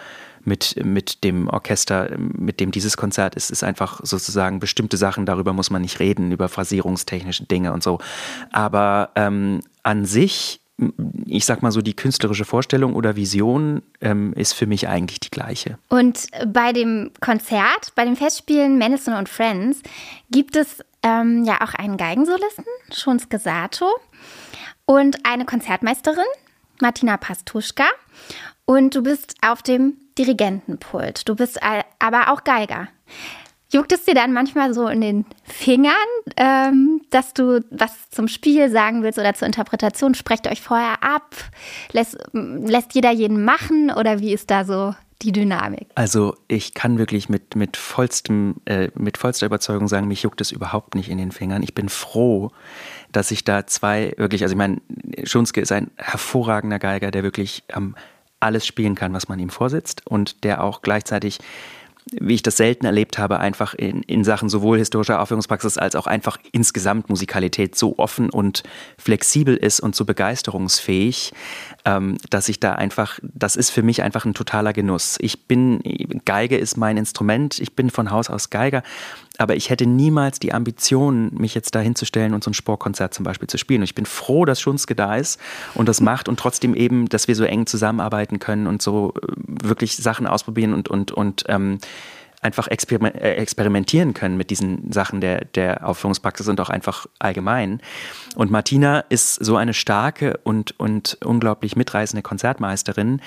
mit, 0.45 0.77
mit 0.85 1.25
dem 1.25 1.49
Orchester, 1.49 2.11
mit 2.17 2.61
dem 2.61 2.71
dieses 2.71 2.97
Konzert 2.97 3.35
ist, 3.35 3.51
ist 3.51 3.65
einfach 3.65 4.01
sozusagen 4.05 4.61
bestimmte 4.61 4.97
Sachen, 4.97 5.27
darüber 5.27 5.53
muss 5.53 5.71
man 5.71 5.83
nicht 5.83 5.99
reden, 5.99 6.31
über 6.31 6.49
phrasierungstechnische 6.49 7.45
Dinge 7.45 7.73
und 7.73 7.83
so. 7.83 7.99
Aber 8.53 9.11
ähm, 9.17 9.61
an 9.83 10.05
sich 10.05 10.61
ich 11.27 11.47
sag 11.47 11.63
mal 11.63 11.73
so, 11.73 11.81
die 11.81 11.95
künstlerische 11.97 12.45
Vorstellung 12.45 12.95
oder 12.95 13.17
Vision 13.17 13.83
ähm, 14.01 14.33
ist 14.35 14.53
für 14.53 14.67
mich 14.67 14.89
eigentlich 14.89 15.21
die 15.21 15.31
gleiche. 15.31 15.79
Und 15.89 16.27
bei 16.47 16.73
dem 16.73 17.13
Konzert, 17.21 17.95
bei 17.95 18.05
den 18.05 18.17
Festspielen 18.17 18.79
Madison 18.79 19.15
und 19.15 19.29
Friends, 19.29 19.81
gibt 20.31 20.55
es 20.55 20.85
ähm, 21.03 21.45
ja 21.45 21.63
auch 21.63 21.75
einen 21.75 21.97
Geigensolisten, 21.97 22.65
Schons 22.93 23.29
Gesato, 23.29 23.87
und 24.85 25.27
eine 25.27 25.47
Konzertmeisterin, 25.47 26.25
Martina 26.81 27.17
Pastuschka. 27.17 27.87
Und 28.67 28.95
du 28.95 29.03
bist 29.03 29.37
auf 29.43 29.63
dem 29.63 29.95
Dirigentenpult. 30.19 31.29
Du 31.29 31.37
bist 31.37 31.61
aber 31.99 32.33
auch 32.33 32.45
Geiger. 32.45 32.89
Juckt 33.73 33.93
es 33.93 34.05
dir 34.05 34.15
dann 34.15 34.33
manchmal 34.33 34.73
so 34.73 34.87
in 34.87 35.01
den 35.01 35.27
Fingern, 35.43 35.95
ähm, 36.37 37.01
dass 37.11 37.35
du 37.35 37.65
was 37.71 38.11
zum 38.11 38.29
Spiel 38.29 38.71
sagen 38.71 39.03
willst 39.03 39.19
oder 39.19 39.35
zur 39.35 39.47
Interpretation? 39.47 40.15
Sprecht 40.15 40.47
euch 40.47 40.63
vorher 40.63 41.03
ab? 41.03 41.35
Lässt, 41.91 42.17
lässt 42.33 42.95
jeder 42.95 43.11
jeden 43.11 43.45
machen 43.45 43.91
oder 43.91 44.21
wie 44.21 44.33
ist 44.33 44.51
da 44.51 44.65
so 44.65 44.95
die 45.23 45.33
Dynamik? 45.33 45.89
Also 45.97 46.37
ich 46.47 46.75
kann 46.75 46.99
wirklich 46.99 47.29
mit, 47.29 47.57
mit, 47.57 47.77
vollstem, 47.77 48.57
äh, 48.67 48.91
mit 48.95 49.19
vollster 49.19 49.47
Überzeugung 49.47 49.89
sagen, 49.89 50.07
mich 50.07 50.23
juckt 50.23 50.41
es 50.41 50.53
überhaupt 50.53 50.95
nicht 50.95 51.09
in 51.09 51.19
den 51.19 51.33
Fingern. 51.33 51.63
Ich 51.63 51.75
bin 51.75 51.89
froh, 51.89 52.53
dass 53.11 53.33
ich 53.33 53.45
da 53.45 53.67
zwei 53.67 54.13
wirklich, 54.17 54.43
also 54.43 54.53
ich 54.53 54.59
meine, 54.59 54.81
Schunske 55.25 55.61
ist 55.61 55.73
ein 55.73 55.91
hervorragender 55.97 56.79
Geiger, 56.79 57.11
der 57.11 57.25
wirklich 57.25 57.65
ähm, 57.75 57.97
alles 58.39 58.67
spielen 58.67 58.95
kann, 58.95 59.13
was 59.13 59.29
man 59.29 59.39
ihm 59.39 59.49
vorsetzt 59.49 60.07
und 60.07 60.45
der 60.45 60.63
auch 60.63 60.83
gleichzeitig 60.83 61.39
wie 62.13 62.35
ich 62.35 62.43
das 62.43 62.57
selten 62.57 62.87
erlebt 62.87 63.19
habe, 63.19 63.41
einfach 63.41 63.75
in, 63.75 64.03
in 64.03 64.23
Sachen 64.23 64.49
sowohl 64.49 64.79
historischer 64.79 65.21
Aufführungspraxis 65.21 65.77
als 65.77 65.97
auch 65.97 66.07
einfach 66.07 66.39
insgesamt 66.53 67.09
Musikalität 67.09 67.75
so 67.75 67.99
offen 67.99 68.31
und 68.31 68.63
flexibel 68.97 69.57
ist 69.57 69.81
und 69.81 69.97
so 69.97 70.05
begeisterungsfähig, 70.05 71.33
ähm, 71.87 72.19
dass 72.29 72.51
ich 72.51 72.61
da 72.61 72.73
einfach, 72.73 73.19
das 73.23 73.57
ist 73.57 73.71
für 73.71 73.83
mich 73.83 74.03
einfach 74.03 74.27
ein 74.27 74.35
totaler 74.35 74.75
Genuss. 74.75 75.17
Ich 75.21 75.47
bin, 75.47 75.81
Geige 76.27 76.59
ist 76.59 76.77
mein 76.77 76.99
Instrument, 76.99 77.59
ich 77.59 77.75
bin 77.75 77.89
von 77.89 78.11
Haus 78.11 78.29
aus 78.29 78.51
Geiger 78.51 78.83
aber 79.39 79.57
ich 79.57 79.71
hätte 79.71 79.87
niemals 79.87 80.39
die 80.39 80.53
Ambition, 80.53 81.31
mich 81.35 81.55
jetzt 81.55 81.75
da 81.75 81.81
hinzustellen 81.81 82.35
und 82.35 82.43
so 82.45 82.51
ein 82.51 82.55
Sportkonzert 82.55 83.15
zum 83.15 83.25
Beispiel 83.25 83.49
zu 83.49 83.59
spielen. 83.59 83.81
Und 83.81 83.85
ich 83.85 83.95
bin 83.95 84.07
froh, 84.07 84.45
dass 84.45 84.61
Schunske 84.61 84.95
da 84.95 85.17
ist 85.17 85.41
und 85.75 85.89
das 85.89 86.01
macht 86.01 86.29
und 86.29 86.39
trotzdem 86.39 86.75
eben, 86.75 87.09
dass 87.09 87.29
wir 87.29 87.35
so 87.35 87.45
eng 87.45 87.67
zusammenarbeiten 87.67 88.39
können 88.39 88.67
und 88.67 88.83
so 88.83 89.15
äh, 89.17 89.27
wirklich 89.47 89.97
Sachen 89.97 90.27
ausprobieren 90.27 90.73
und, 90.73 90.89
und, 90.89 91.13
und 91.13 91.45
ähm, 91.49 91.79
einfach 92.41 92.69
äh, 92.69 93.35
experimentieren 93.35 94.15
können 94.15 94.37
mit 94.37 94.51
diesen 94.51 94.93
Sachen 94.93 95.21
der, 95.21 95.45
der 95.45 95.87
Aufführungspraxis 95.87 96.49
und 96.49 96.61
auch 96.61 96.71
einfach 96.71 97.07
allgemein. 97.19 97.81
Und 98.37 98.51
Martina 98.51 99.01
ist 99.09 99.35
so 99.37 99.57
eine 99.57 99.73
starke 99.73 100.39
und, 100.45 100.79
und 100.79 101.17
unglaublich 101.25 101.75
mitreißende 101.75 102.23
Konzertmeisterin, 102.23 103.23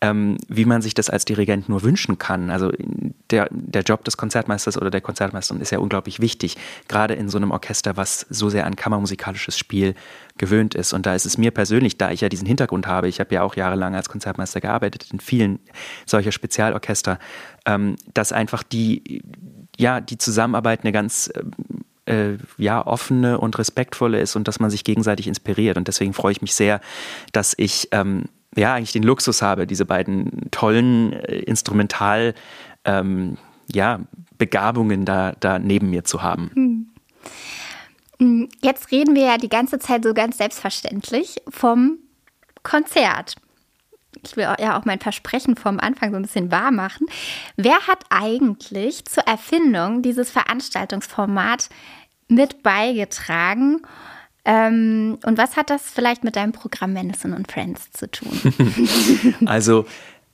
ähm, 0.00 0.38
wie 0.48 0.64
man 0.64 0.80
sich 0.80 0.94
das 0.94 1.10
als 1.10 1.26
Dirigent 1.26 1.68
nur 1.68 1.82
wünschen 1.82 2.16
kann. 2.16 2.48
Also 2.48 2.72
der, 3.30 3.48
der 3.50 3.82
Job 3.82 4.04
des 4.04 4.16
Konzertmeisters 4.16 4.78
oder 4.78 4.90
der 4.90 5.02
Konzertmeisterin 5.02 5.60
ist 5.60 5.70
ja 5.70 5.78
unglaublich 5.78 6.18
wichtig, 6.18 6.56
gerade 6.88 7.12
in 7.12 7.28
so 7.28 7.36
einem 7.36 7.50
Orchester, 7.50 7.98
was 7.98 8.26
so 8.30 8.48
sehr 8.48 8.64
an 8.64 8.74
kammermusikalisches 8.74 9.58
Spiel 9.58 9.94
gewöhnt 10.38 10.74
ist. 10.74 10.94
Und 10.94 11.04
da 11.04 11.14
ist 11.14 11.26
es 11.26 11.36
mir 11.36 11.50
persönlich, 11.50 11.98
da 11.98 12.10
ich 12.10 12.22
ja 12.22 12.30
diesen 12.30 12.46
Hintergrund 12.46 12.86
habe, 12.86 13.08
ich 13.08 13.20
habe 13.20 13.34
ja 13.34 13.42
auch 13.42 13.56
jahrelang 13.56 13.94
als 13.94 14.08
Konzertmeister 14.08 14.62
gearbeitet 14.62 15.06
in 15.12 15.20
vielen 15.20 15.58
solcher 16.06 16.32
Spezialorchester, 16.32 17.18
ähm, 17.66 17.96
dass 18.14 18.32
einfach 18.32 18.62
die, 18.62 19.22
ja, 19.76 20.00
die 20.00 20.16
Zusammenarbeit 20.16 20.84
eine 20.84 20.92
ganz 20.92 21.30
äh, 22.06 22.36
ja, 22.58 22.86
offene 22.86 23.38
und 23.38 23.58
respektvolle 23.58 24.20
ist 24.20 24.36
und 24.36 24.48
dass 24.48 24.60
man 24.60 24.70
sich 24.70 24.84
gegenseitig 24.84 25.26
inspiriert. 25.26 25.76
Und 25.76 25.88
deswegen 25.88 26.12
freue 26.12 26.32
ich 26.32 26.42
mich 26.42 26.54
sehr, 26.54 26.80
dass 27.32 27.54
ich 27.56 27.88
ähm, 27.92 28.24
ja 28.56 28.74
eigentlich 28.74 28.92
den 28.92 29.02
Luxus 29.02 29.42
habe, 29.42 29.66
diese 29.66 29.84
beiden 29.84 30.50
tollen 30.50 31.12
äh, 31.12 31.38
Instrumental 31.40 32.34
ähm, 32.84 33.38
ja, 33.72 34.00
Begabungen 34.38 35.04
da, 35.04 35.32
da 35.40 35.58
neben 35.58 35.90
mir 35.90 36.04
zu 36.04 36.22
haben. 36.22 36.50
Hm. 36.54 36.86
hm. 38.18 38.48
Jetzt 38.62 38.90
reden 38.90 39.14
wir 39.14 39.24
ja 39.24 39.38
die 39.38 39.48
ganze 39.48 39.78
Zeit 39.78 40.04
so 40.04 40.12
ganz 40.14 40.38
selbstverständlich 40.38 41.36
vom 41.48 41.98
Konzert. 42.62 43.36
Ich 44.22 44.36
will 44.36 44.46
ja 44.58 44.78
auch 44.78 44.84
mein 44.84 45.00
Versprechen 45.00 45.56
vom 45.56 45.80
Anfang 45.80 46.10
so 46.10 46.16
ein 46.16 46.22
bisschen 46.22 46.50
wahr 46.50 46.70
machen. 46.70 47.06
Wer 47.56 47.86
hat 47.86 48.04
eigentlich 48.10 49.04
zur 49.06 49.24
Erfindung 49.24 50.02
dieses 50.02 50.30
Veranstaltungsformat 50.30 51.68
mit 52.28 52.62
beigetragen? 52.62 53.82
Ähm, 54.44 55.18
und 55.24 55.38
was 55.38 55.56
hat 55.56 55.70
das 55.70 55.90
vielleicht 55.90 56.22
mit 56.22 56.36
deinem 56.36 56.52
Programm 56.52 56.92
Madison 56.92 57.32
und 57.32 57.50
Friends 57.50 57.90
zu 57.92 58.10
tun? 58.10 58.38
also 59.46 59.86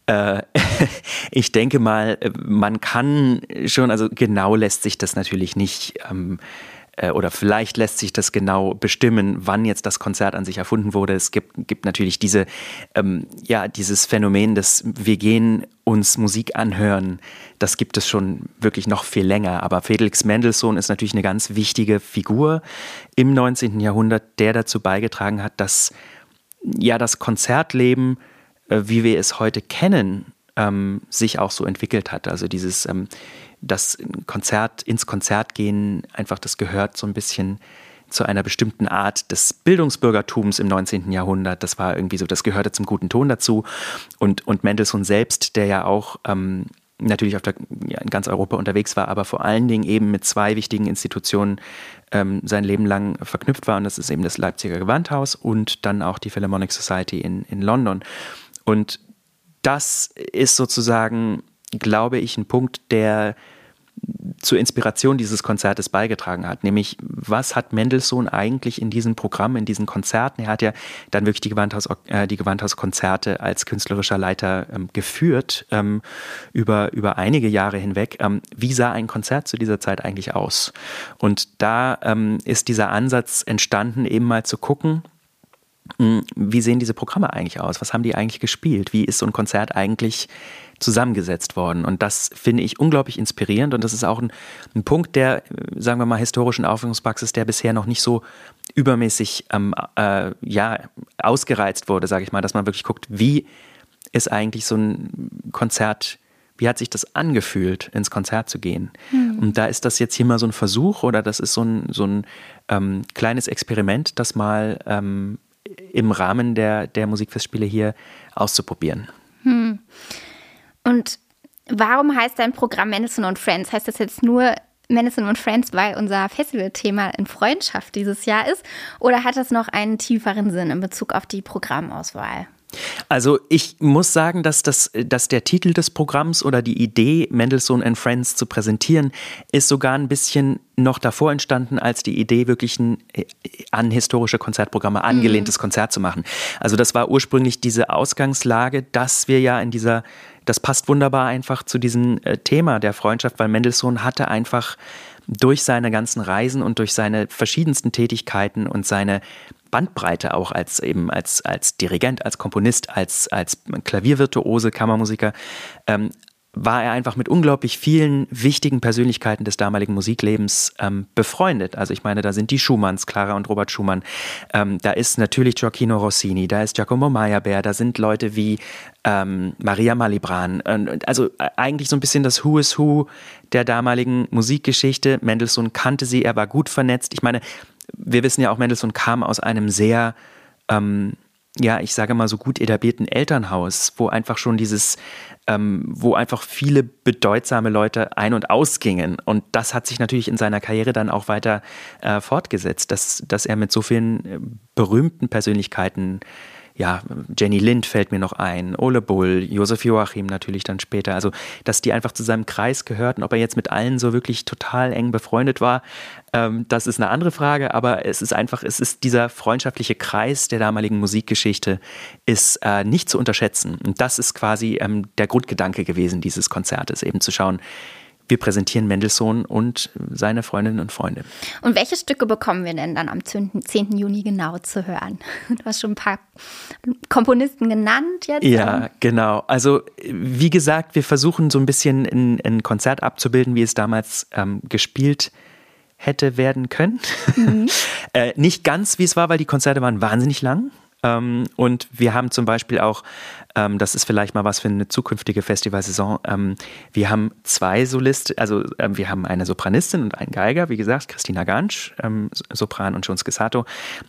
äh, 0.07 0.43
ich 1.31 1.53
denke 1.53 1.79
mal, 1.79 2.19
man 2.43 2.81
kann 2.81 3.43
schon, 3.67 3.91
also 3.91 4.09
genau 4.11 4.57
lässt 4.57 4.83
sich 4.83 4.99
das 4.99 5.17
natürlich 5.17 5.57
nicht. 5.57 5.95
Ähm, 6.11 6.41
äh, 7.01 7.11
oder 7.11 7.31
vielleicht 7.31 7.77
lässt 7.77 7.99
sich 7.99 8.13
das 8.13 8.31
genau 8.31 8.75
bestimmen, 8.75 9.37
wann 9.39 9.65
jetzt 9.65 9.87
das 9.87 9.99
Konzert 9.99 10.35
an 10.35 10.45
sich 10.45 10.59
erfunden 10.59 10.93
wurde. 10.93 11.15
Es 11.15 11.31
gibt, 11.31 11.67
gibt 11.67 11.85
natürlich 11.87 12.19
diese, 12.19 12.45
ähm, 12.95 13.27
ja, 13.43 13.69
dieses 13.69 14.05
Phänomen, 14.05 14.55
dass 14.55 14.85
wir 14.85 15.17
gehen 15.17 15.67
uns 15.85 16.19
Musik 16.19 16.57
anhören, 16.57 17.19
das 17.59 17.77
gibt 17.77 17.97
es 17.97 18.07
schon 18.07 18.43
wirklich 18.61 18.87
noch 18.87 19.05
viel 19.05 19.27
länger. 19.27 19.63
Aber 19.63 19.81
Felix 19.81 20.25
Mendelssohn 20.25 20.77
ist 20.77 20.89
natürlich 20.89 21.15
eine 21.15 21.23
ganz 21.23 21.55
wichtige 21.55 22.01
Figur 22.01 22.63
im 23.17 23.33
19. 23.33 23.81
Jahrhundert, 23.81 24.39
der 24.39 24.53
dazu 24.53 24.81
beigetragen 24.81 25.43
hat, 25.43 25.55
dass 25.57 25.93
ja 26.63 26.99
das 26.99 27.19
Konzertleben, 27.19 28.19
äh, 28.69 28.83
wie 28.85 29.05
wir 29.05 29.19
es 29.19 29.41
heute 29.41 29.63
kennen, 29.63 30.27
ähm, 30.57 31.01
sich 31.09 31.39
auch 31.39 31.51
so 31.51 31.65
entwickelt 31.65 32.13
hat. 32.13 32.29
Also 32.29 32.47
dieses, 32.47 32.85
ähm, 32.87 33.09
das 33.61 33.99
Konzert, 34.27 34.83
ins 34.83 35.07
Konzert 35.07 35.55
gehen, 35.55 36.03
einfach 36.13 36.39
das 36.39 36.57
gehört 36.57 36.97
so 36.97 37.07
ein 37.07 37.15
bisschen 37.15 37.59
zu 38.09 38.25
einer 38.25 38.43
bestimmten 38.43 38.89
Art 38.89 39.31
des 39.31 39.53
Bildungsbürgertums 39.53 40.59
im 40.59 40.67
19. 40.67 41.13
Jahrhundert. 41.13 41.63
Das 41.63 41.79
war 41.79 41.97
irgendwie 41.97 42.17
so, 42.17 42.27
das 42.27 42.43
gehörte 42.43 42.73
zum 42.73 42.87
guten 42.87 43.09
Ton 43.09 43.29
dazu. 43.29 43.65
Und, 44.19 44.47
und 44.47 44.65
Mendelssohn 44.65 45.05
selbst, 45.05 45.57
der 45.57 45.67
ja 45.67 45.85
auch 45.85 46.17
ähm, 46.27 46.67
natürlich 47.01 47.37
auf 47.37 47.43
der, 47.43 47.55
ja, 47.87 48.01
in 48.01 48.11
ganz 48.11 48.29
Europa 48.29 48.57
unterwegs 48.57 48.97
war, 48.97 49.09
aber 49.09 49.25
vor 49.25 49.45
allen 49.45 49.69
Dingen 49.69 49.85
eben 49.85 50.11
mit 50.11 50.25
zwei 50.25 50.57
wichtigen 50.57 50.87
Institutionen 50.87 51.61
ähm, 52.13 52.43
sein 52.45 52.65
Leben 52.65 52.87
lang 52.87 53.17
verknüpft 53.25 53.67
war. 53.67 53.77
Und 53.77 53.85
das 53.85 53.99
ist 53.99 54.11
eben 54.11 54.23
das 54.23 54.39
Leipziger 54.39 54.79
Gewandhaus 54.79 55.35
und 55.35 55.87
dann 55.87 56.03
auch 56.03 56.19
die 56.19 56.31
Philharmonic 56.31 56.73
Society 56.73 57.21
in, 57.21 57.43
in 57.43 57.63
London. 57.63 58.03
Und 58.65 59.01
das 59.63 60.11
ist 60.33 60.57
sozusagen, 60.57 61.43
glaube 61.71 62.19
ich, 62.19 62.37
ein 62.37 62.47
Punkt, 62.47 62.81
der 62.91 63.35
zur 64.41 64.59
Inspiration 64.59 65.19
dieses 65.19 65.43
Konzertes 65.43 65.89
beigetragen 65.89 66.47
hat. 66.47 66.65
Nämlich, 66.65 66.97
was 67.01 67.55
hat 67.57 67.73
Mendelssohn 67.73 68.29
eigentlich 68.29 68.81
in 68.81 68.89
diesem 68.91 69.15
Programm, 69.15 69.57
in 69.57 69.67
diesen 69.67 69.85
Konzerten? 69.85 70.43
Er 70.43 70.49
hat 70.49 70.63
ja 70.63 70.73
dann 71.11 71.27
wirklich 71.27 71.43
die, 71.43 71.51
Gewandhaus, 71.51 71.89
äh, 72.07 72.27
die 72.27 72.37
Gewandhauskonzerte 72.37 73.41
als 73.41 73.67
künstlerischer 73.67 74.17
Leiter 74.17 74.67
ähm, 74.73 74.89
geführt 74.93 75.67
ähm, 75.71 76.01
über, 76.53 76.93
über 76.93 77.19
einige 77.19 77.49
Jahre 77.49 77.77
hinweg. 77.79 78.17
Ähm, 78.21 78.41
wie 78.57 78.73
sah 78.73 78.93
ein 78.93 79.07
Konzert 79.07 79.47
zu 79.47 79.57
dieser 79.59 79.81
Zeit 79.81 80.05
eigentlich 80.05 80.35
aus? 80.35 80.73
Und 81.19 81.61
da 81.61 81.99
ähm, 82.03 82.39
ist 82.45 82.69
dieser 82.69 82.91
Ansatz 82.91 83.43
entstanden, 83.45 84.07
eben 84.07 84.25
mal 84.25 84.45
zu 84.45 84.57
gucken, 84.57 85.03
wie 85.99 86.61
sehen 86.61 86.79
diese 86.79 86.95
Programme 86.95 87.33
eigentlich 87.33 87.61
aus? 87.61 87.81
Was 87.81 87.93
haben 87.93 88.03
die 88.03 88.15
eigentlich 88.15 88.41
gespielt? 88.41 88.93
Wie 88.93 89.05
ist 89.05 89.19
so 89.19 89.27
ein 89.27 89.33
Konzert 89.33 89.75
eigentlich 89.75 90.29
zusammengesetzt 90.81 91.57
worden. 91.57 91.85
Und 91.85 92.03
das 92.03 92.31
finde 92.35 92.63
ich 92.63 92.81
unglaublich 92.81 93.19
inspirierend 93.19 93.75
und 93.75 93.85
das 93.85 93.93
ist 93.93 94.03
auch 94.03 94.21
ein, 94.21 94.33
ein 94.75 94.83
Punkt 94.83 95.15
der, 95.15 95.43
sagen 95.77 96.01
wir 96.01 96.07
mal, 96.07 96.17
historischen 96.17 96.65
Aufführungspraxis, 96.65 97.33
der 97.33 97.45
bisher 97.45 97.73
noch 97.73 97.87
nicht 97.87 98.03
so 98.03 98.23
übermäßig 98.75 99.45
ähm, 99.53 99.75
äh, 99.97 100.33
ja, 100.41 100.81
ausgereizt 101.23 101.89
wurde, 101.89 102.07
sage 102.07 102.25
ich 102.25 102.33
mal, 102.33 102.41
dass 102.41 102.55
man 102.55 102.67
wirklich 102.67 102.85
guckt, 102.85 103.07
wie 103.11 103.47
ist 104.13 104.33
eigentlich 104.33 104.65
so 104.65 104.75
ein 104.75 105.31
Konzert 105.53 106.19
wie 106.57 106.69
hat 106.69 106.77
sich 106.77 106.91
das 106.91 107.15
angefühlt, 107.17 107.89
ins 107.95 108.11
Konzert 108.11 108.51
zu 108.51 108.59
gehen? 108.59 108.91
Mhm. 109.13 109.39
Und 109.39 109.57
da 109.57 109.65
ist 109.65 109.87
das 109.87 109.99
jetzt 109.99 110.15
hier 110.15 110.27
mal 110.27 110.39
so 110.39 110.45
ein 110.45 110.53
Versuch 110.53 111.03
oder 111.03 111.23
das 111.23 111.41
ist 111.41 111.55
so 111.55 111.63
ein, 111.63 111.87
so 111.91 112.05
ein 112.05 112.27
ähm, 112.69 113.01
kleines 113.15 113.49
Experiment, 113.49 114.19
das 114.19 114.35
mal 114.35 114.79
ähm, 114.85 115.39
im 115.93 116.13
Rahmen 116.13 116.55
der, 116.55 116.87
der 116.87 117.07
Musikfestspiele 117.07 117.67
hier 117.67 117.95
auszuprobieren. 118.35 119.09
Hm. 119.43 119.79
Und 120.85 121.19
warum 121.69 122.17
heißt 122.17 122.39
dein 122.39 122.53
Programm 122.53 122.91
Mendelssohn 122.91 123.25
und 123.25 123.39
Friends? 123.39 123.73
Heißt 123.73 123.89
das 123.89 123.99
jetzt 123.99 124.23
nur 124.23 124.55
Mendelssohn 124.89 125.29
und 125.29 125.39
Friends, 125.39 125.73
weil 125.73 125.97
unser 125.97 126.29
Festivalthema 126.29 127.11
in 127.17 127.27
Freundschaft 127.27 127.95
dieses 127.95 128.27
Jahr 128.27 128.49
ist? 128.49 128.65
Oder 128.99 129.25
hat 129.25 129.37
das 129.37 129.51
noch 129.51 129.69
einen 129.69 129.99
tieferen 129.99 130.51
Sinn 130.51 130.71
in 130.71 130.81
Bezug 130.81 131.13
auf 131.13 131.27
die 131.27 131.43
Programmauswahl? 131.43 132.49
Also 133.09 133.41
ich 133.49 133.77
muss 133.81 134.13
sagen, 134.13 134.43
dass, 134.43 134.63
das, 134.63 134.91
dass 134.93 135.29
der 135.29 135.45
Titel 135.45 135.73
des 135.73 135.91
Programms 135.91 136.45
oder 136.45 136.63
die 136.63 136.83
Idee, 136.83 137.29
Mendelssohn 137.31 137.83
and 137.83 137.99
Friends 137.99 138.37
zu 138.37 138.47
präsentieren, 138.47 139.13
ist 139.53 139.69
sogar 139.69 139.95
ein 139.95 140.09
bisschen 140.09 140.61
noch 140.77 140.99
davor 140.99 141.33
entstanden, 141.33 141.79
als 141.79 142.03
die 142.03 142.19
Idee, 142.19 142.47
wirklich 142.47 142.79
ein 142.79 142.99
äh, 143.13 143.25
an 143.71 143.91
historische 143.91 144.39
Konzertprogramme 144.39 145.05
angelehntes 145.05 145.59
mhm. 145.59 145.61
Konzert 145.61 145.93
zu 145.93 146.01
machen. 146.01 146.25
Also 146.59 146.77
das 146.77 146.95
war 146.95 147.11
ursprünglich 147.11 147.61
diese 147.61 147.91
Ausgangslage, 147.91 148.83
dass 148.83 149.29
wir 149.29 149.41
ja 149.41 149.61
in 149.61 149.71
dieser, 149.71 150.03
das 150.45 150.61
passt 150.61 150.89
wunderbar 150.89 151.27
einfach 151.27 151.63
zu 151.63 151.79
diesem 151.79 152.19
äh, 152.25 152.39
Thema 152.39 152.79
der 152.79 152.93
Freundschaft, 152.93 153.39
weil 153.39 153.49
Mendelssohn 153.49 154.03
hatte 154.05 154.29
einfach 154.29 154.77
durch 155.27 155.63
seine 155.63 155.91
ganzen 155.91 156.21
Reisen 156.21 156.63
und 156.63 156.79
durch 156.79 156.93
seine 156.93 157.29
verschiedensten 157.29 157.93
Tätigkeiten 157.93 158.67
und 158.67 158.85
seine 158.87 159.21
Bandbreite 159.71 160.35
auch 160.35 160.53
als 160.53 160.81
eben 160.81 161.11
als, 161.11 161.43
als 161.43 161.77
Dirigent, 161.77 162.25
als 162.25 162.39
Komponist, 162.39 162.91
als, 162.91 163.29
als 163.29 163.63
Klaviervirtuose, 163.85 164.71
Kammermusiker, 164.71 165.33
ähm, 165.87 166.11
war 166.53 166.83
er 166.83 166.93
einfach 166.93 167.15
mit 167.15 167.29
unglaublich 167.29 167.79
vielen 167.79 168.27
wichtigen 168.31 168.81
Persönlichkeiten 168.81 169.45
des 169.45 169.57
damaligen 169.57 169.95
Musiklebens 169.95 170.75
ähm, 170.81 171.07
befreundet. 171.15 171.77
Also 171.77 171.93
ich 171.93 172.03
meine, 172.03 172.23
da 172.23 172.33
sind 172.33 172.51
die 172.51 172.59
Schumanns, 172.59 173.07
Clara 173.07 173.35
und 173.35 173.49
Robert 173.49 173.71
Schumann, 173.71 174.03
ähm, 174.53 174.79
da 174.79 174.91
ist 174.91 175.17
natürlich 175.17 175.55
Gioacchino 175.55 175.97
Rossini, 175.97 176.49
da 176.49 176.63
ist 176.63 176.75
Giacomo 176.75 177.09
Meyerbeer, 177.09 177.63
da 177.63 177.73
sind 177.73 177.99
Leute 177.99 178.35
wie 178.35 178.59
ähm, 179.05 179.55
Maria 179.63 179.95
Malibran. 179.95 180.61
also 181.07 181.27
äh, 181.39 181.51
eigentlich 181.57 181.89
so 181.89 181.97
ein 181.97 182.01
bisschen 182.01 182.25
das 182.25 182.45
Who 182.45 182.59
is 182.59 182.77
Who 182.79 183.07
der 183.53 183.65
damaligen 183.65 184.27
Musikgeschichte. 184.31 185.19
Mendelssohn 185.23 185.73
kannte 185.73 186.05
sie, 186.05 186.25
er 186.25 186.35
war 186.35 186.49
gut 186.49 186.69
vernetzt. 186.69 187.15
Ich 187.15 187.23
meine, 187.23 187.41
wir 187.97 188.23
wissen 188.23 188.41
ja 188.41 188.51
auch, 188.51 188.59
Mendelssohn 188.59 188.93
kam 188.93 189.23
aus 189.23 189.41
einem 189.41 189.69
sehr, 189.69 190.15
ähm, 190.69 191.15
ja, 191.59 191.81
ich 191.81 191.95
sage 191.95 192.15
mal 192.15 192.29
so 192.29 192.39
gut 192.39 192.61
etablierten 192.61 193.09
Elternhaus, 193.09 193.95
wo 193.97 194.09
einfach 194.09 194.39
schon 194.39 194.57
dieses, 194.57 194.97
ähm, 195.47 195.85
wo 195.89 196.15
einfach 196.15 196.43
viele 196.43 196.83
bedeutsame 196.83 197.71
Leute 197.71 198.17
ein- 198.17 198.35
und 198.35 198.51
ausgingen. 198.51 199.17
Und 199.25 199.43
das 199.53 199.75
hat 199.75 199.87
sich 199.87 199.99
natürlich 199.99 200.29
in 200.29 200.37
seiner 200.37 200.61
Karriere 200.61 200.93
dann 200.93 201.11
auch 201.11 201.29
weiter 201.29 201.63
äh, 202.03 202.21
fortgesetzt, 202.21 202.93
dass, 202.93 203.23
dass 203.27 203.47
er 203.47 203.57
mit 203.57 203.73
so 203.73 203.83
vielen 203.83 204.25
äh, 204.25 204.39
berühmten 204.75 205.29
Persönlichkeiten 205.29 206.21
ja, 206.81 207.03
Jenny 207.39 207.59
Lind 207.59 207.85
fällt 207.85 208.11
mir 208.11 208.19
noch 208.19 208.33
ein, 208.33 208.75
Ole 208.75 209.03
Bull, 209.03 209.47
Josef 209.51 209.85
Joachim 209.85 210.25
natürlich 210.25 210.65
dann 210.65 210.81
später. 210.81 211.15
Also, 211.15 211.31
dass 211.65 211.83
die 211.83 211.93
einfach 211.93 212.13
zu 212.13 212.23
seinem 212.23 212.47
Kreis 212.47 212.87
gehörten. 212.87 213.23
Ob 213.23 213.35
er 213.35 213.39
jetzt 213.39 213.55
mit 213.55 213.71
allen 213.71 213.99
so 213.99 214.15
wirklich 214.15 214.47
total 214.47 214.95
eng 214.95 215.13
befreundet 215.13 215.61
war, 215.61 215.83
ähm, 216.33 216.65
das 216.69 216.87
ist 216.87 216.99
eine 216.99 217.11
andere 217.11 217.33
Frage. 217.33 217.75
Aber 217.75 218.07
es 218.07 218.23
ist 218.23 218.33
einfach, 218.33 218.63
es 218.63 218.81
ist 218.81 219.05
dieser 219.05 219.29
freundschaftliche 219.29 219.95
Kreis 219.95 220.49
der 220.49 220.59
damaligen 220.59 220.99
Musikgeschichte 220.99 221.81
ist 222.25 222.57
äh, 222.63 222.83
nicht 222.83 223.11
zu 223.11 223.19
unterschätzen. 223.19 223.77
Und 223.85 224.01
das 224.01 224.19
ist 224.19 224.33
quasi 224.33 224.79
ähm, 224.81 225.05
der 225.19 225.27
Grundgedanke 225.27 225.85
gewesen 225.85 226.23
dieses 226.23 226.49
Konzertes, 226.49 227.03
eben 227.03 227.21
zu 227.21 227.31
schauen, 227.31 227.61
wir 228.31 228.39
präsentieren 228.39 228.87
Mendelssohn 228.87 229.45
und 229.45 229.91
seine 230.11 230.43
Freundinnen 230.43 230.81
und 230.81 230.93
Freunde. 230.93 231.25
Und 231.63 231.75
welche 231.75 231.97
Stücke 231.97 232.27
bekommen 232.27 232.65
wir 232.65 232.75
denn 232.75 232.95
dann 232.95 233.09
am 233.09 233.25
10. 233.25 233.51
Juni 233.97 234.23
genau 234.23 234.59
zu 234.59 234.87
hören? 234.87 235.19
Du 235.51 235.65
hast 235.65 235.81
schon 235.81 235.93
ein 235.93 235.97
paar 235.97 236.19
Komponisten 237.09 237.69
genannt 237.69 238.27
jetzt. 238.27 238.45
Ja, 238.45 238.89
genau. 239.01 239.43
Also 239.47 239.83
wie 240.05 240.49
gesagt, 240.49 240.95
wir 240.95 241.03
versuchen 241.03 241.51
so 241.51 241.59
ein 241.59 241.67
bisschen 241.67 242.07
ein, 242.07 242.63
Konzert 242.63 243.03
abzubilden, 243.03 243.55
wie 243.55 243.63
es 243.63 243.75
damals 243.75 244.29
ähm, 244.33 244.61
gespielt 244.69 245.33
hätte 245.97 246.37
werden 246.37 246.69
können. 246.69 247.01
Mhm. 247.37 247.69
äh, 248.13 248.33
nicht 248.37 248.65
ganz, 248.65 248.99
wie 248.99 249.05
es 249.05 249.17
war, 249.17 249.29
weil 249.29 249.39
die 249.39 249.45
Konzerte 249.45 249.83
waren 249.83 250.01
wahnsinnig 250.01 250.41
lang. 250.41 250.71
Ähm, 251.03 251.45
und 251.57 251.89
wir 251.93 252.15
haben 252.15 252.31
zum 252.31 252.45
Beispiel 252.45 252.81
auch, 252.81 253.03
ähm, 253.57 253.79
das 253.79 253.95
ist 253.95 254.05
vielleicht 254.05 254.35
mal 254.35 254.45
was 254.45 254.61
für 254.61 254.69
eine 254.69 254.89
zukünftige 254.89 255.43
Festivalsaison, 255.43 256.19
ähm, 256.27 256.55
wir 256.93 257.11
haben 257.11 257.33
zwei 257.43 257.85
Solisten, 257.85 258.39
also 258.39 258.65
ähm, 258.79 258.97
wir 258.97 259.09
haben 259.09 259.27
eine 259.27 259.47
Sopranistin 259.47 260.03
und 260.03 260.19
einen 260.19 260.31
Geiger, 260.31 260.69
wie 260.69 260.77
gesagt, 260.77 261.09
Christina 261.09 261.45
Gansch, 261.45 261.95
ähm, 262.03 262.31
Sopran 262.53 262.95
und 262.95 263.07
Jones 263.07 263.25
Gesato. 263.25 263.65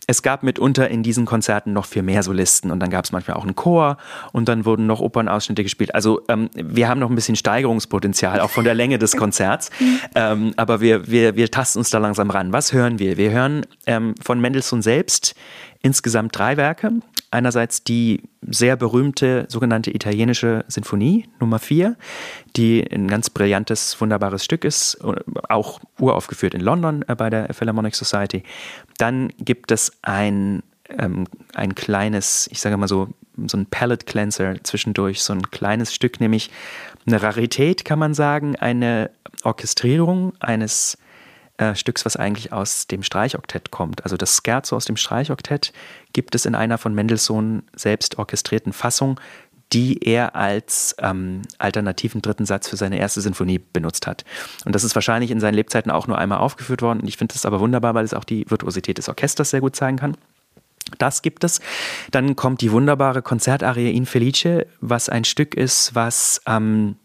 Es 0.07 0.21
gab 0.21 0.43
mitunter 0.43 0.89
in 0.89 1.03
diesen 1.03 1.25
Konzerten 1.25 1.73
noch 1.73 1.85
viel 1.85 2.03
mehr 2.03 2.23
Solisten 2.23 2.71
und 2.71 2.79
dann 2.79 2.89
gab 2.89 3.05
es 3.05 3.11
manchmal 3.11 3.37
auch 3.37 3.43
einen 3.43 3.55
Chor 3.55 3.97
und 4.31 4.47
dann 4.47 4.65
wurden 4.65 4.85
noch 4.85 4.99
Opernausschnitte 4.99 5.63
gespielt. 5.63 5.95
Also 5.95 6.21
ähm, 6.27 6.49
wir 6.53 6.87
haben 6.87 6.99
noch 6.99 7.09
ein 7.09 7.15
bisschen 7.15 7.35
Steigerungspotenzial, 7.35 8.39
auch 8.41 8.51
von 8.51 8.63
der 8.63 8.75
Länge 8.75 8.99
des 8.99 9.15
Konzerts. 9.17 9.69
aber 10.13 10.81
wir, 10.81 11.07
wir, 11.07 11.35
wir 11.35 11.49
tasten 11.49 11.79
uns 11.79 11.89
da 11.89 11.97
langsam 11.97 12.29
ran. 12.29 12.53
Was 12.53 12.73
hören 12.73 12.99
wir? 12.99 13.17
Wir 13.17 13.31
hören 13.31 13.65
von 14.21 14.39
Mendelssohn 14.39 14.81
selbst 14.81 15.35
insgesamt 15.81 16.37
drei 16.37 16.57
Werke. 16.57 16.91
Einerseits 17.31 17.83
die 17.85 18.23
sehr 18.41 18.75
berühmte 18.75 19.45
sogenannte 19.47 19.95
italienische 19.95 20.65
Sinfonie 20.67 21.29
Nummer 21.39 21.59
4, 21.59 21.95
die 22.57 22.85
ein 22.91 23.07
ganz 23.07 23.29
brillantes, 23.29 23.99
wunderbares 24.01 24.43
Stück 24.43 24.65
ist, 24.65 24.97
auch 25.47 25.79
uraufgeführt 25.97 26.53
in 26.53 26.59
London 26.59 27.05
äh, 27.07 27.15
bei 27.15 27.29
der 27.29 27.53
Philharmonic 27.53 27.95
Society. 27.95 28.43
Dann 28.97 29.29
gibt 29.37 29.71
es 29.71 29.93
ein, 30.01 30.61
ähm, 30.89 31.25
ein 31.55 31.73
kleines, 31.73 32.49
ich 32.51 32.59
sage 32.59 32.75
mal 32.75 32.89
so, 32.89 33.07
so 33.47 33.57
ein 33.57 33.65
Palette 33.65 34.05
Cleanser 34.05 34.55
zwischendurch, 34.63 35.21
so 35.21 35.31
ein 35.31 35.49
kleines 35.51 35.93
Stück, 35.93 36.19
nämlich 36.19 36.51
eine 37.07 37.23
Rarität, 37.23 37.85
kann 37.85 37.97
man 37.97 38.13
sagen, 38.13 38.57
eine 38.57 39.09
Orchestrierung 39.43 40.33
eines 40.41 40.97
äh, 41.61 41.75
Stücks, 41.75 42.05
was 42.05 42.15
eigentlich 42.15 42.51
aus 42.51 42.87
dem 42.87 43.03
Streichoktett 43.03 43.69
kommt. 43.69 44.03
Also 44.03 44.17
das 44.17 44.41
Scherzo 44.43 44.75
aus 44.75 44.85
dem 44.85 44.97
Streichoktett 44.97 45.73
gibt 46.11 46.33
es 46.33 46.45
in 46.45 46.55
einer 46.55 46.79
von 46.79 46.95
Mendelssohn 46.95 47.63
selbst 47.75 48.17
orchestrierten 48.17 48.73
Fassung, 48.73 49.19
die 49.71 49.99
er 50.03 50.35
als 50.35 50.95
ähm, 50.99 51.43
alternativen 51.59 52.21
dritten 52.21 52.45
Satz 52.45 52.67
für 52.67 52.77
seine 52.77 52.97
erste 52.97 53.21
Sinfonie 53.21 53.59
benutzt 53.59 54.07
hat. 54.07 54.25
Und 54.65 54.73
das 54.73 54.83
ist 54.83 54.95
wahrscheinlich 54.95 55.29
in 55.29 55.39
seinen 55.39 55.53
Lebzeiten 55.53 55.91
auch 55.91 56.07
nur 56.07 56.17
einmal 56.17 56.39
aufgeführt 56.39 56.81
worden. 56.81 57.07
Ich 57.07 57.17
finde 57.17 57.33
das 57.33 57.45
aber 57.45 57.59
wunderbar, 57.59 57.93
weil 57.93 58.03
es 58.03 58.15
auch 58.15 58.25
die 58.25 58.49
Virtuosität 58.49 58.97
des 58.97 59.07
Orchesters 59.07 59.51
sehr 59.51 59.61
gut 59.61 59.75
zeigen 59.75 59.97
kann. 59.97 60.17
Das 60.97 61.21
gibt 61.21 61.43
es. 61.43 61.61
Dann 62.09 62.35
kommt 62.35 62.61
die 62.61 62.71
wunderbare 62.71 63.21
Konzertarie 63.21 63.91
Infelice, 63.91 64.65
was 64.81 65.09
ein 65.09 65.25
Stück 65.25 65.53
ist, 65.53 65.93
was 65.93 66.41
ähm, 66.47 66.95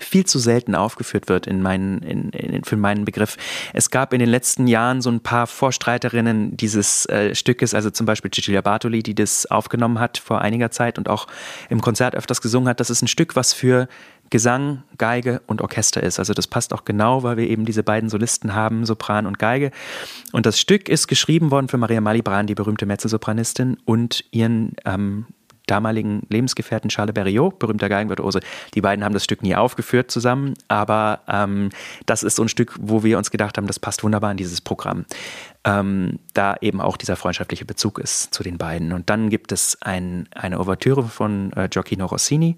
viel 0.00 0.26
zu 0.26 0.38
selten 0.38 0.74
aufgeführt 0.74 1.28
wird 1.28 1.46
in 1.46 1.62
meinen, 1.62 2.02
in, 2.02 2.30
in, 2.30 2.64
für 2.64 2.76
meinen 2.76 3.04
Begriff. 3.04 3.36
Es 3.72 3.90
gab 3.90 4.12
in 4.12 4.20
den 4.20 4.28
letzten 4.28 4.66
Jahren 4.66 5.00
so 5.00 5.10
ein 5.10 5.20
paar 5.20 5.46
Vorstreiterinnen 5.46 6.56
dieses 6.56 7.06
äh, 7.06 7.34
Stückes, 7.34 7.74
also 7.74 7.90
zum 7.90 8.06
Beispiel 8.06 8.30
Cecilia 8.30 8.60
Bartoli, 8.60 9.02
die 9.02 9.14
das 9.14 9.46
aufgenommen 9.46 10.00
hat 10.00 10.18
vor 10.18 10.40
einiger 10.40 10.70
Zeit 10.70 10.98
und 10.98 11.08
auch 11.08 11.26
im 11.68 11.80
Konzert 11.80 12.14
öfters 12.14 12.40
gesungen 12.40 12.68
hat. 12.68 12.80
Das 12.80 12.90
ist 12.90 13.02
ein 13.02 13.08
Stück, 13.08 13.36
was 13.36 13.52
für 13.52 13.88
Gesang, 14.30 14.82
Geige 14.98 15.42
und 15.46 15.60
Orchester 15.60 16.02
ist. 16.02 16.18
Also 16.18 16.34
das 16.34 16.46
passt 16.46 16.72
auch 16.72 16.84
genau, 16.84 17.22
weil 17.22 17.36
wir 17.36 17.48
eben 17.48 17.64
diese 17.64 17.82
beiden 17.82 18.08
Solisten 18.08 18.54
haben, 18.54 18.84
Sopran 18.84 19.26
und 19.26 19.38
Geige. 19.38 19.70
Und 20.32 20.46
das 20.46 20.58
Stück 20.58 20.88
ist 20.88 21.06
geschrieben 21.06 21.50
worden 21.50 21.68
für 21.68 21.76
Maria 21.76 22.00
Malibran, 22.00 22.46
die 22.46 22.54
berühmte 22.54 22.86
Mezzosopranistin, 22.86 23.76
und 23.84 24.24
ihren 24.30 24.74
ähm, 24.84 25.26
damaligen 25.66 26.22
Lebensgefährten 26.28 26.90
Charles 26.90 27.14
Berriot, 27.14 27.58
berühmter 27.58 27.88
Geigenvirtuose. 27.88 28.40
Die 28.74 28.80
beiden 28.80 29.04
haben 29.04 29.14
das 29.14 29.24
Stück 29.24 29.42
nie 29.42 29.54
aufgeführt 29.54 30.10
zusammen, 30.10 30.54
aber 30.68 31.20
ähm, 31.28 31.70
das 32.06 32.22
ist 32.22 32.36
so 32.36 32.42
ein 32.42 32.48
Stück, 32.48 32.74
wo 32.80 33.02
wir 33.02 33.18
uns 33.18 33.30
gedacht 33.30 33.56
haben, 33.56 33.66
das 33.66 33.78
passt 33.78 34.02
wunderbar 34.02 34.30
in 34.30 34.36
dieses 34.36 34.60
Programm. 34.60 35.04
Ähm, 35.64 36.18
da 36.34 36.56
eben 36.60 36.80
auch 36.80 36.96
dieser 36.96 37.16
freundschaftliche 37.16 37.64
Bezug 37.64 37.98
ist 37.98 38.34
zu 38.34 38.42
den 38.42 38.58
beiden. 38.58 38.92
Und 38.92 39.08
dann 39.08 39.30
gibt 39.30 39.50
es 39.52 39.80
ein, 39.80 40.28
eine 40.34 40.60
Ouvertüre 40.60 41.04
von 41.04 41.52
äh, 41.54 41.68
Gioacchino 41.68 42.06
Rossini. 42.06 42.56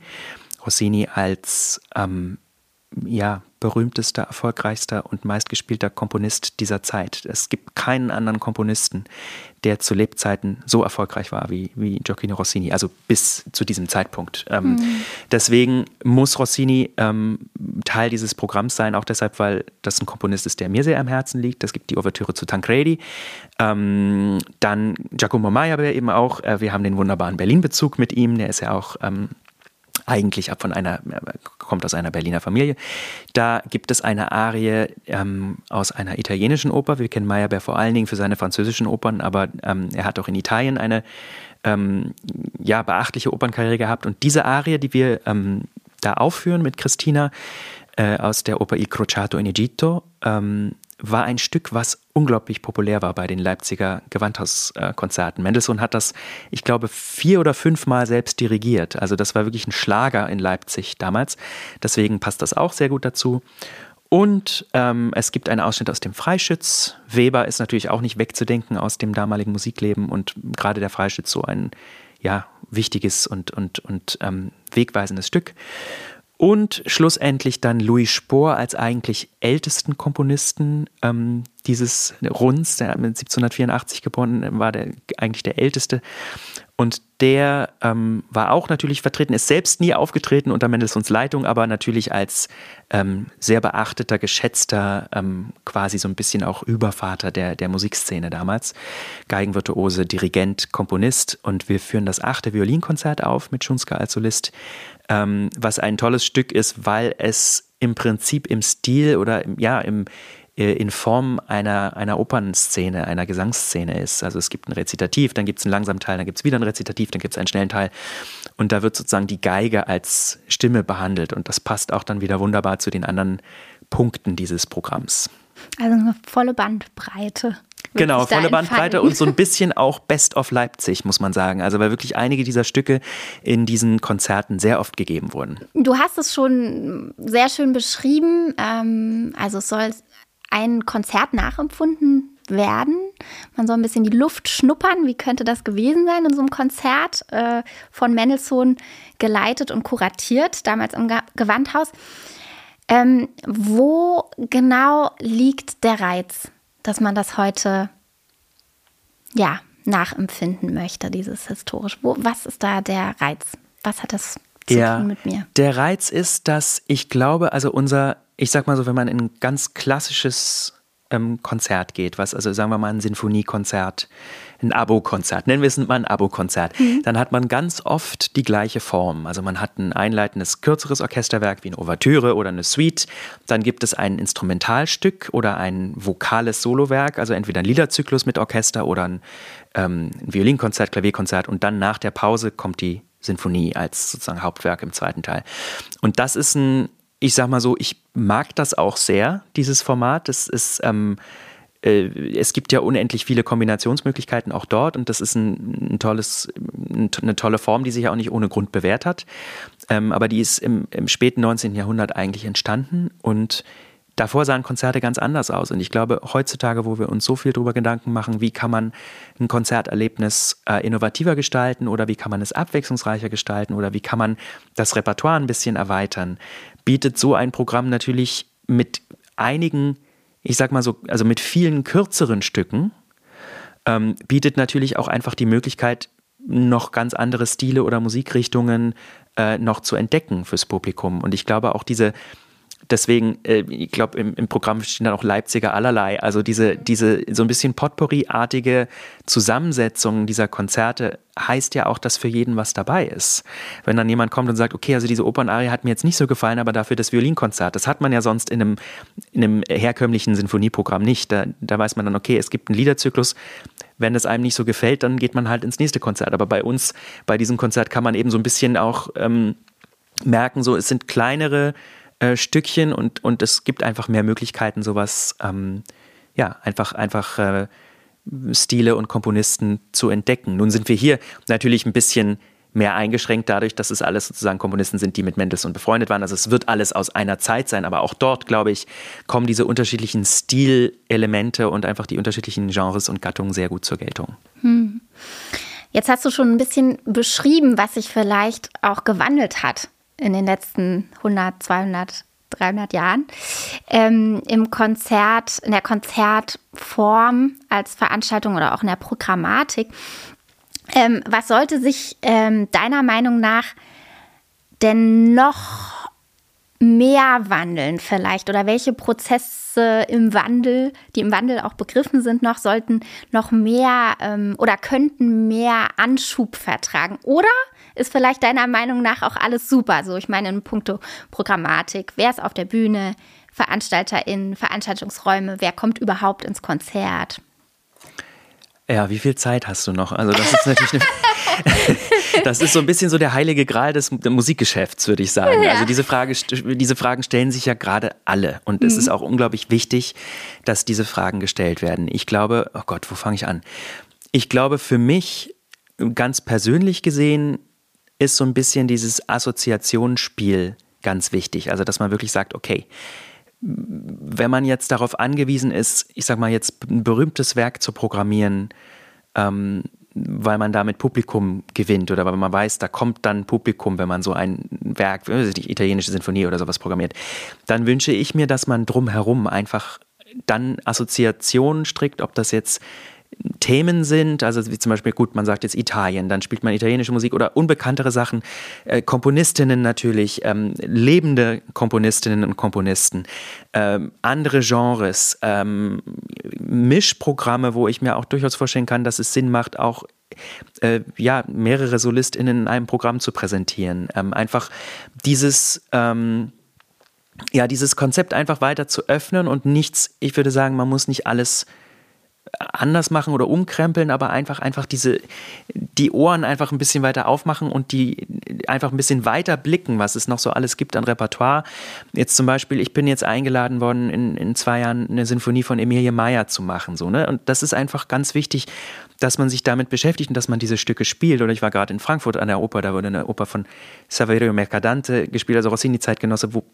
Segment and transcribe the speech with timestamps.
[0.65, 2.39] Rossini als ähm,
[3.05, 7.27] ja, berühmtester, erfolgreichster und meistgespielter Komponist dieser Zeit.
[7.27, 9.07] Es gibt keinen anderen Komponisten,
[9.65, 14.45] der zu Lebzeiten so erfolgreich war wie, wie Gioacchino Rossini, also bis zu diesem Zeitpunkt.
[14.51, 14.97] Ähm, mhm.
[15.33, 17.41] Deswegen muss Rossini ähm,
[17.85, 21.09] Teil dieses Programms sein, auch deshalb, weil das ein Komponist ist, der mir sehr am
[21.09, 21.65] Herzen liegt.
[21.65, 23.01] Es gibt die Ouvertüre zu Tancredi.
[23.59, 26.39] Ähm, dann Giacomo Meyerbeer eben auch.
[26.45, 29.31] Äh, wir haben den wunderbaren Berlin-Bezug mit ihm, der ist ja auch ähm,
[30.07, 31.01] eigentlich ab von einer,
[31.59, 32.77] kommt aus einer Berliner Familie.
[33.33, 36.99] Da gibt es eine Arie ähm, aus einer italienischen Oper.
[36.99, 40.29] Wir kennen Meyerbeer vor allen Dingen für seine französischen Opern, aber ähm, er hat auch
[40.29, 41.03] in Italien eine
[41.65, 42.15] ähm,
[42.59, 44.07] ja, beachtliche Opernkarriere gehabt.
[44.07, 45.63] Und diese Arie, die wir ähm,
[46.01, 47.33] da aufführen mit Christina
[47.97, 53.03] äh, aus der Oper Il Crociato in Egitto, ähm, war ein Stück, was unglaublich populär
[53.03, 55.43] war bei den Leipziger Gewandhauskonzerten.
[55.43, 56.15] Mendelssohn hat das,
[56.51, 58.97] ich glaube, vier oder fünfmal selbst dirigiert.
[58.97, 61.37] Also das war wirklich ein Schlager in Leipzig damals.
[61.83, 63.43] Deswegen passt das auch sehr gut dazu.
[64.09, 66.95] Und ähm, es gibt einen Ausschnitt aus dem Freischütz.
[67.09, 71.43] Weber ist natürlich auch nicht wegzudenken aus dem damaligen Musikleben und gerade der Freischütz so
[71.43, 71.73] ein
[72.21, 75.55] ja, wichtiges und, und, und ähm, wegweisendes Stück.
[76.39, 84.59] Und schlussendlich dann Louis Spohr als eigentlich ältesten Komponisten ähm, dieses Runds, der 1784 geboren
[84.59, 86.03] war, der eigentlich der älteste.
[86.79, 91.67] Und der ähm, war auch natürlich vertreten, ist selbst nie aufgetreten unter Mendelssohns Leitung, aber
[91.67, 92.49] natürlich als
[92.91, 98.75] ähm, sehr beachteter, geschätzter, ähm, quasi so ein bisschen auch Übervater der, der Musikszene damals.
[99.29, 101.39] Geigenvirtuose, Dirigent, Komponist.
[101.43, 104.53] Und wir führen das achte Violinkonzert auf mit Schunska als Solist
[105.09, 110.07] ähm, was ein tolles Stück ist, weil es im Prinzip im Stil oder ja, im,
[110.57, 114.25] in Form einer, einer Opernszene, einer Gesangsszene ist.
[114.25, 116.59] Also es gibt ein Rezitativ, dann gibt es einen langsamen Teil, dann gibt es wieder
[116.59, 117.91] ein Rezitativ, dann gibt es einen schnellen Teil.
[118.57, 121.35] Und da wird sozusagen die Geige als Stimme behandelt.
[121.35, 123.43] Und das passt auch dann wieder wunderbar zu den anderen
[123.91, 125.29] Punkten dieses Programms.
[125.79, 127.59] Also eine volle Bandbreite.
[127.95, 131.63] Genau, volle Bandbreite und so ein bisschen auch Best of Leipzig, muss man sagen.
[131.63, 133.01] Also weil wirklich einige dieser Stücke
[133.43, 135.61] in diesen Konzerten sehr oft gegeben wurden.
[135.75, 138.55] Du hast es schon sehr schön beschrieben.
[138.59, 139.91] Ähm, also es soll
[140.51, 142.97] ein Konzert nachempfunden werden.
[143.57, 145.07] Man soll ein bisschen die Luft schnuppern.
[145.07, 148.77] Wie könnte das gewesen sein in so einem Konzert äh, von Mendelssohn
[149.19, 151.91] geleitet und kuratiert, damals im Gewandhaus?
[152.89, 156.51] Ähm, wo genau liegt der Reiz?
[156.87, 157.91] dass man das heute
[159.35, 161.99] ja nachempfinden möchte, dieses historisch.
[162.03, 163.57] Wo, was ist da der Reiz?
[163.83, 165.47] Was hat das zu ja, tun mit mir?
[165.57, 169.21] Der Reiz ist, dass ich glaube, also unser, ich sag mal so, wenn man in
[169.21, 170.77] ein ganz klassisches
[171.11, 174.09] ähm, Konzert geht, was, also sagen wir mal ein Sinfoniekonzert,
[174.63, 177.03] ein Abo-Konzert, nennen wir es mal ein Abo-Konzert, mhm.
[177.05, 179.27] dann hat man ganz oft die gleiche Form.
[179.27, 183.07] Also man hat ein einleitendes, kürzeres Orchesterwerk wie eine Ouvertüre oder eine Suite.
[183.47, 188.87] Dann gibt es ein Instrumentalstück oder ein vokales Solowerk, also entweder ein Liederzyklus mit Orchester
[188.87, 189.21] oder ein,
[189.75, 191.49] ähm, ein Violinkonzert, Klavierkonzert.
[191.49, 195.45] Und dann nach der Pause kommt die Sinfonie als sozusagen Hauptwerk im zweiten Teil.
[196.01, 196.89] Und das ist ein,
[197.21, 200.29] ich sag mal so, ich mag das auch sehr, dieses Format.
[200.29, 201.17] Das ist, ähm,
[201.83, 206.49] äh, es gibt ja unendlich viele Kombinationsmöglichkeiten auch dort und das ist ein, ein tolles,
[207.23, 209.27] eine tolle Form, die sich auch nicht ohne Grund bewährt hat.
[209.89, 211.75] Ähm, aber die ist im, im späten 19.
[211.75, 213.65] Jahrhundert eigentlich entstanden und
[214.17, 215.71] Davor sahen Konzerte ganz anders aus.
[215.71, 218.93] Und ich glaube, heutzutage, wo wir uns so viel darüber Gedanken machen, wie kann man
[219.39, 224.19] ein Konzerterlebnis äh, innovativer gestalten oder wie kann man es abwechslungsreicher gestalten oder wie kann
[224.19, 224.37] man
[224.75, 226.39] das Repertoire ein bisschen erweitern,
[226.85, 229.03] bietet so ein Programm natürlich mit
[229.37, 229.99] einigen
[230.47, 232.93] ich sag mal so, also mit vielen kürzeren Stücken,
[233.85, 236.09] ähm, bietet natürlich auch einfach die Möglichkeit,
[236.47, 238.95] noch ganz andere Stile oder Musikrichtungen
[239.37, 241.21] äh, noch zu entdecken fürs Publikum.
[241.21, 242.13] Und ich glaube auch diese,
[242.91, 246.21] deswegen, äh, ich glaube, im, im, Programm stehen dann auch Leipziger allerlei.
[246.21, 248.89] Also diese, diese so ein bisschen Potpourri-artige
[249.27, 253.45] Zusammensetzung dieser Konzerte heißt ja auch, dass für jeden was dabei ist.
[253.85, 256.27] Wenn dann jemand kommt und sagt, okay, also diese Opernarie hat mir jetzt nicht so
[256.27, 258.77] gefallen, aber dafür das Violinkonzert, das hat man ja sonst in einem,
[259.33, 261.33] in einem herkömmlichen Sinfonieprogramm nicht.
[261.33, 263.35] Da, da weiß man dann, okay, es gibt einen Liederzyklus,
[263.99, 266.33] wenn es einem nicht so gefällt, dann geht man halt ins nächste Konzert.
[266.33, 269.57] Aber bei uns, bei diesem Konzert kann man eben so ein bisschen auch ähm,
[270.25, 271.75] merken, so es sind kleinere
[272.19, 275.83] äh, Stückchen und, und es gibt einfach mehr Möglichkeiten, sowas, ähm,
[276.35, 277.67] ja, einfach, einfach äh,
[278.53, 280.57] Stile und Komponisten zu entdecken.
[280.57, 282.39] Nun sind wir hier natürlich ein bisschen
[282.73, 286.23] mehr eingeschränkt dadurch, dass es alles sozusagen Komponisten sind, die mit Mendelssohn befreundet waren.
[286.23, 288.87] Also es wird alles aus einer Zeit sein, aber auch dort, glaube ich,
[289.27, 294.37] kommen diese unterschiedlichen Stilelemente und einfach die unterschiedlichen Genres und Gattungen sehr gut zur Geltung.
[294.61, 295.01] Hm.
[295.91, 300.47] Jetzt hast du schon ein bisschen beschrieben, was sich vielleicht auch gewandelt hat in den
[300.47, 303.27] letzten 100, 200, 300 Jahren
[303.89, 309.89] ähm, im Konzert, in der Konzertform als Veranstaltung oder auch in der Programmatik.
[310.95, 313.75] Ähm, was sollte sich ähm, deiner Meinung nach
[314.83, 316.11] denn noch
[316.79, 322.59] mehr wandeln vielleicht oder welche Prozesse im Wandel, die im Wandel auch begriffen sind, noch
[322.59, 323.01] sollten
[323.31, 327.19] noch mehr ähm, oder könnten mehr Anschub vertragen?
[327.23, 327.49] Oder
[327.97, 330.05] ist vielleicht deiner Meinung nach auch alles super.
[330.05, 333.15] So, ich meine in puncto Programmatik, wer ist auf der Bühne,
[333.53, 337.41] VeranstalterInnen, Veranstaltungsräume, wer kommt überhaupt ins Konzert?
[338.89, 340.13] Ja, wie viel Zeit hast du noch?
[340.13, 341.97] Also das ist natürlich eine,
[342.45, 345.63] das ist so ein bisschen so der heilige Gral des Musikgeschäfts, würde ich sagen.
[345.63, 345.73] Ja.
[345.73, 348.87] Also diese Frage, diese Fragen stellen sich ja gerade alle und mhm.
[348.87, 350.15] es ist auch unglaublich wichtig,
[350.65, 352.07] dass diese Fragen gestellt werden.
[352.11, 353.63] Ich glaube, oh Gott, wo fange ich an?
[354.31, 355.57] Ich glaube, für mich
[356.15, 357.59] ganz persönlich gesehen
[358.19, 361.71] ist so ein bisschen dieses Assoziationsspiel ganz wichtig.
[361.71, 362.87] Also, dass man wirklich sagt, okay,
[363.61, 368.69] wenn man jetzt darauf angewiesen ist, ich sag mal jetzt ein berühmtes Werk zu programmieren,
[369.35, 374.09] ähm, weil man damit Publikum gewinnt oder weil man weiß, da kommt dann Publikum, wenn
[374.09, 377.13] man so ein Werk, die italienische Sinfonie oder sowas programmiert,
[377.67, 379.99] dann wünsche ich mir, dass man drumherum einfach
[380.47, 382.81] dann Assoziationen strickt, ob das jetzt
[383.61, 387.13] Themen sind, also wie zum Beispiel, gut, man sagt jetzt Italien, dann spielt man italienische
[387.13, 388.43] Musik oder unbekanntere Sachen,
[388.85, 393.25] äh, Komponistinnen natürlich, ähm, lebende Komponistinnen und Komponisten,
[393.73, 396.03] ähm, andere Genres, ähm,
[396.59, 400.05] Mischprogramme, wo ich mir auch durchaus vorstellen kann, dass es Sinn macht, auch
[400.81, 404.09] äh, ja, mehrere SolistInnen in einem Programm zu präsentieren.
[404.15, 404.71] Ähm, einfach
[405.25, 406.53] dieses ähm,
[407.53, 411.27] ja, dieses Konzept einfach weiter zu öffnen und nichts, ich würde sagen, man muss nicht
[411.27, 411.67] alles
[412.59, 415.21] anders machen oder umkrempeln, aber einfach, einfach diese,
[415.75, 418.27] die Ohren einfach ein bisschen weiter aufmachen und die
[418.67, 421.65] einfach ein bisschen weiter blicken, was es noch so alles gibt an Repertoire.
[422.13, 425.79] Jetzt zum Beispiel, ich bin jetzt eingeladen worden, in, in zwei Jahren eine Sinfonie von
[425.79, 427.27] Emilie Meyer zu machen, so, ne?
[427.27, 428.67] Und das ist einfach ganz wichtig,
[429.21, 431.41] dass man sich damit beschäftigt und dass man diese Stücke spielt.
[431.41, 433.65] Oder ich war gerade in Frankfurt an der Oper, da wurde eine Oper von
[434.09, 436.65] Saverio Mercadante gespielt, also Rossini-Zeitgenosse, wo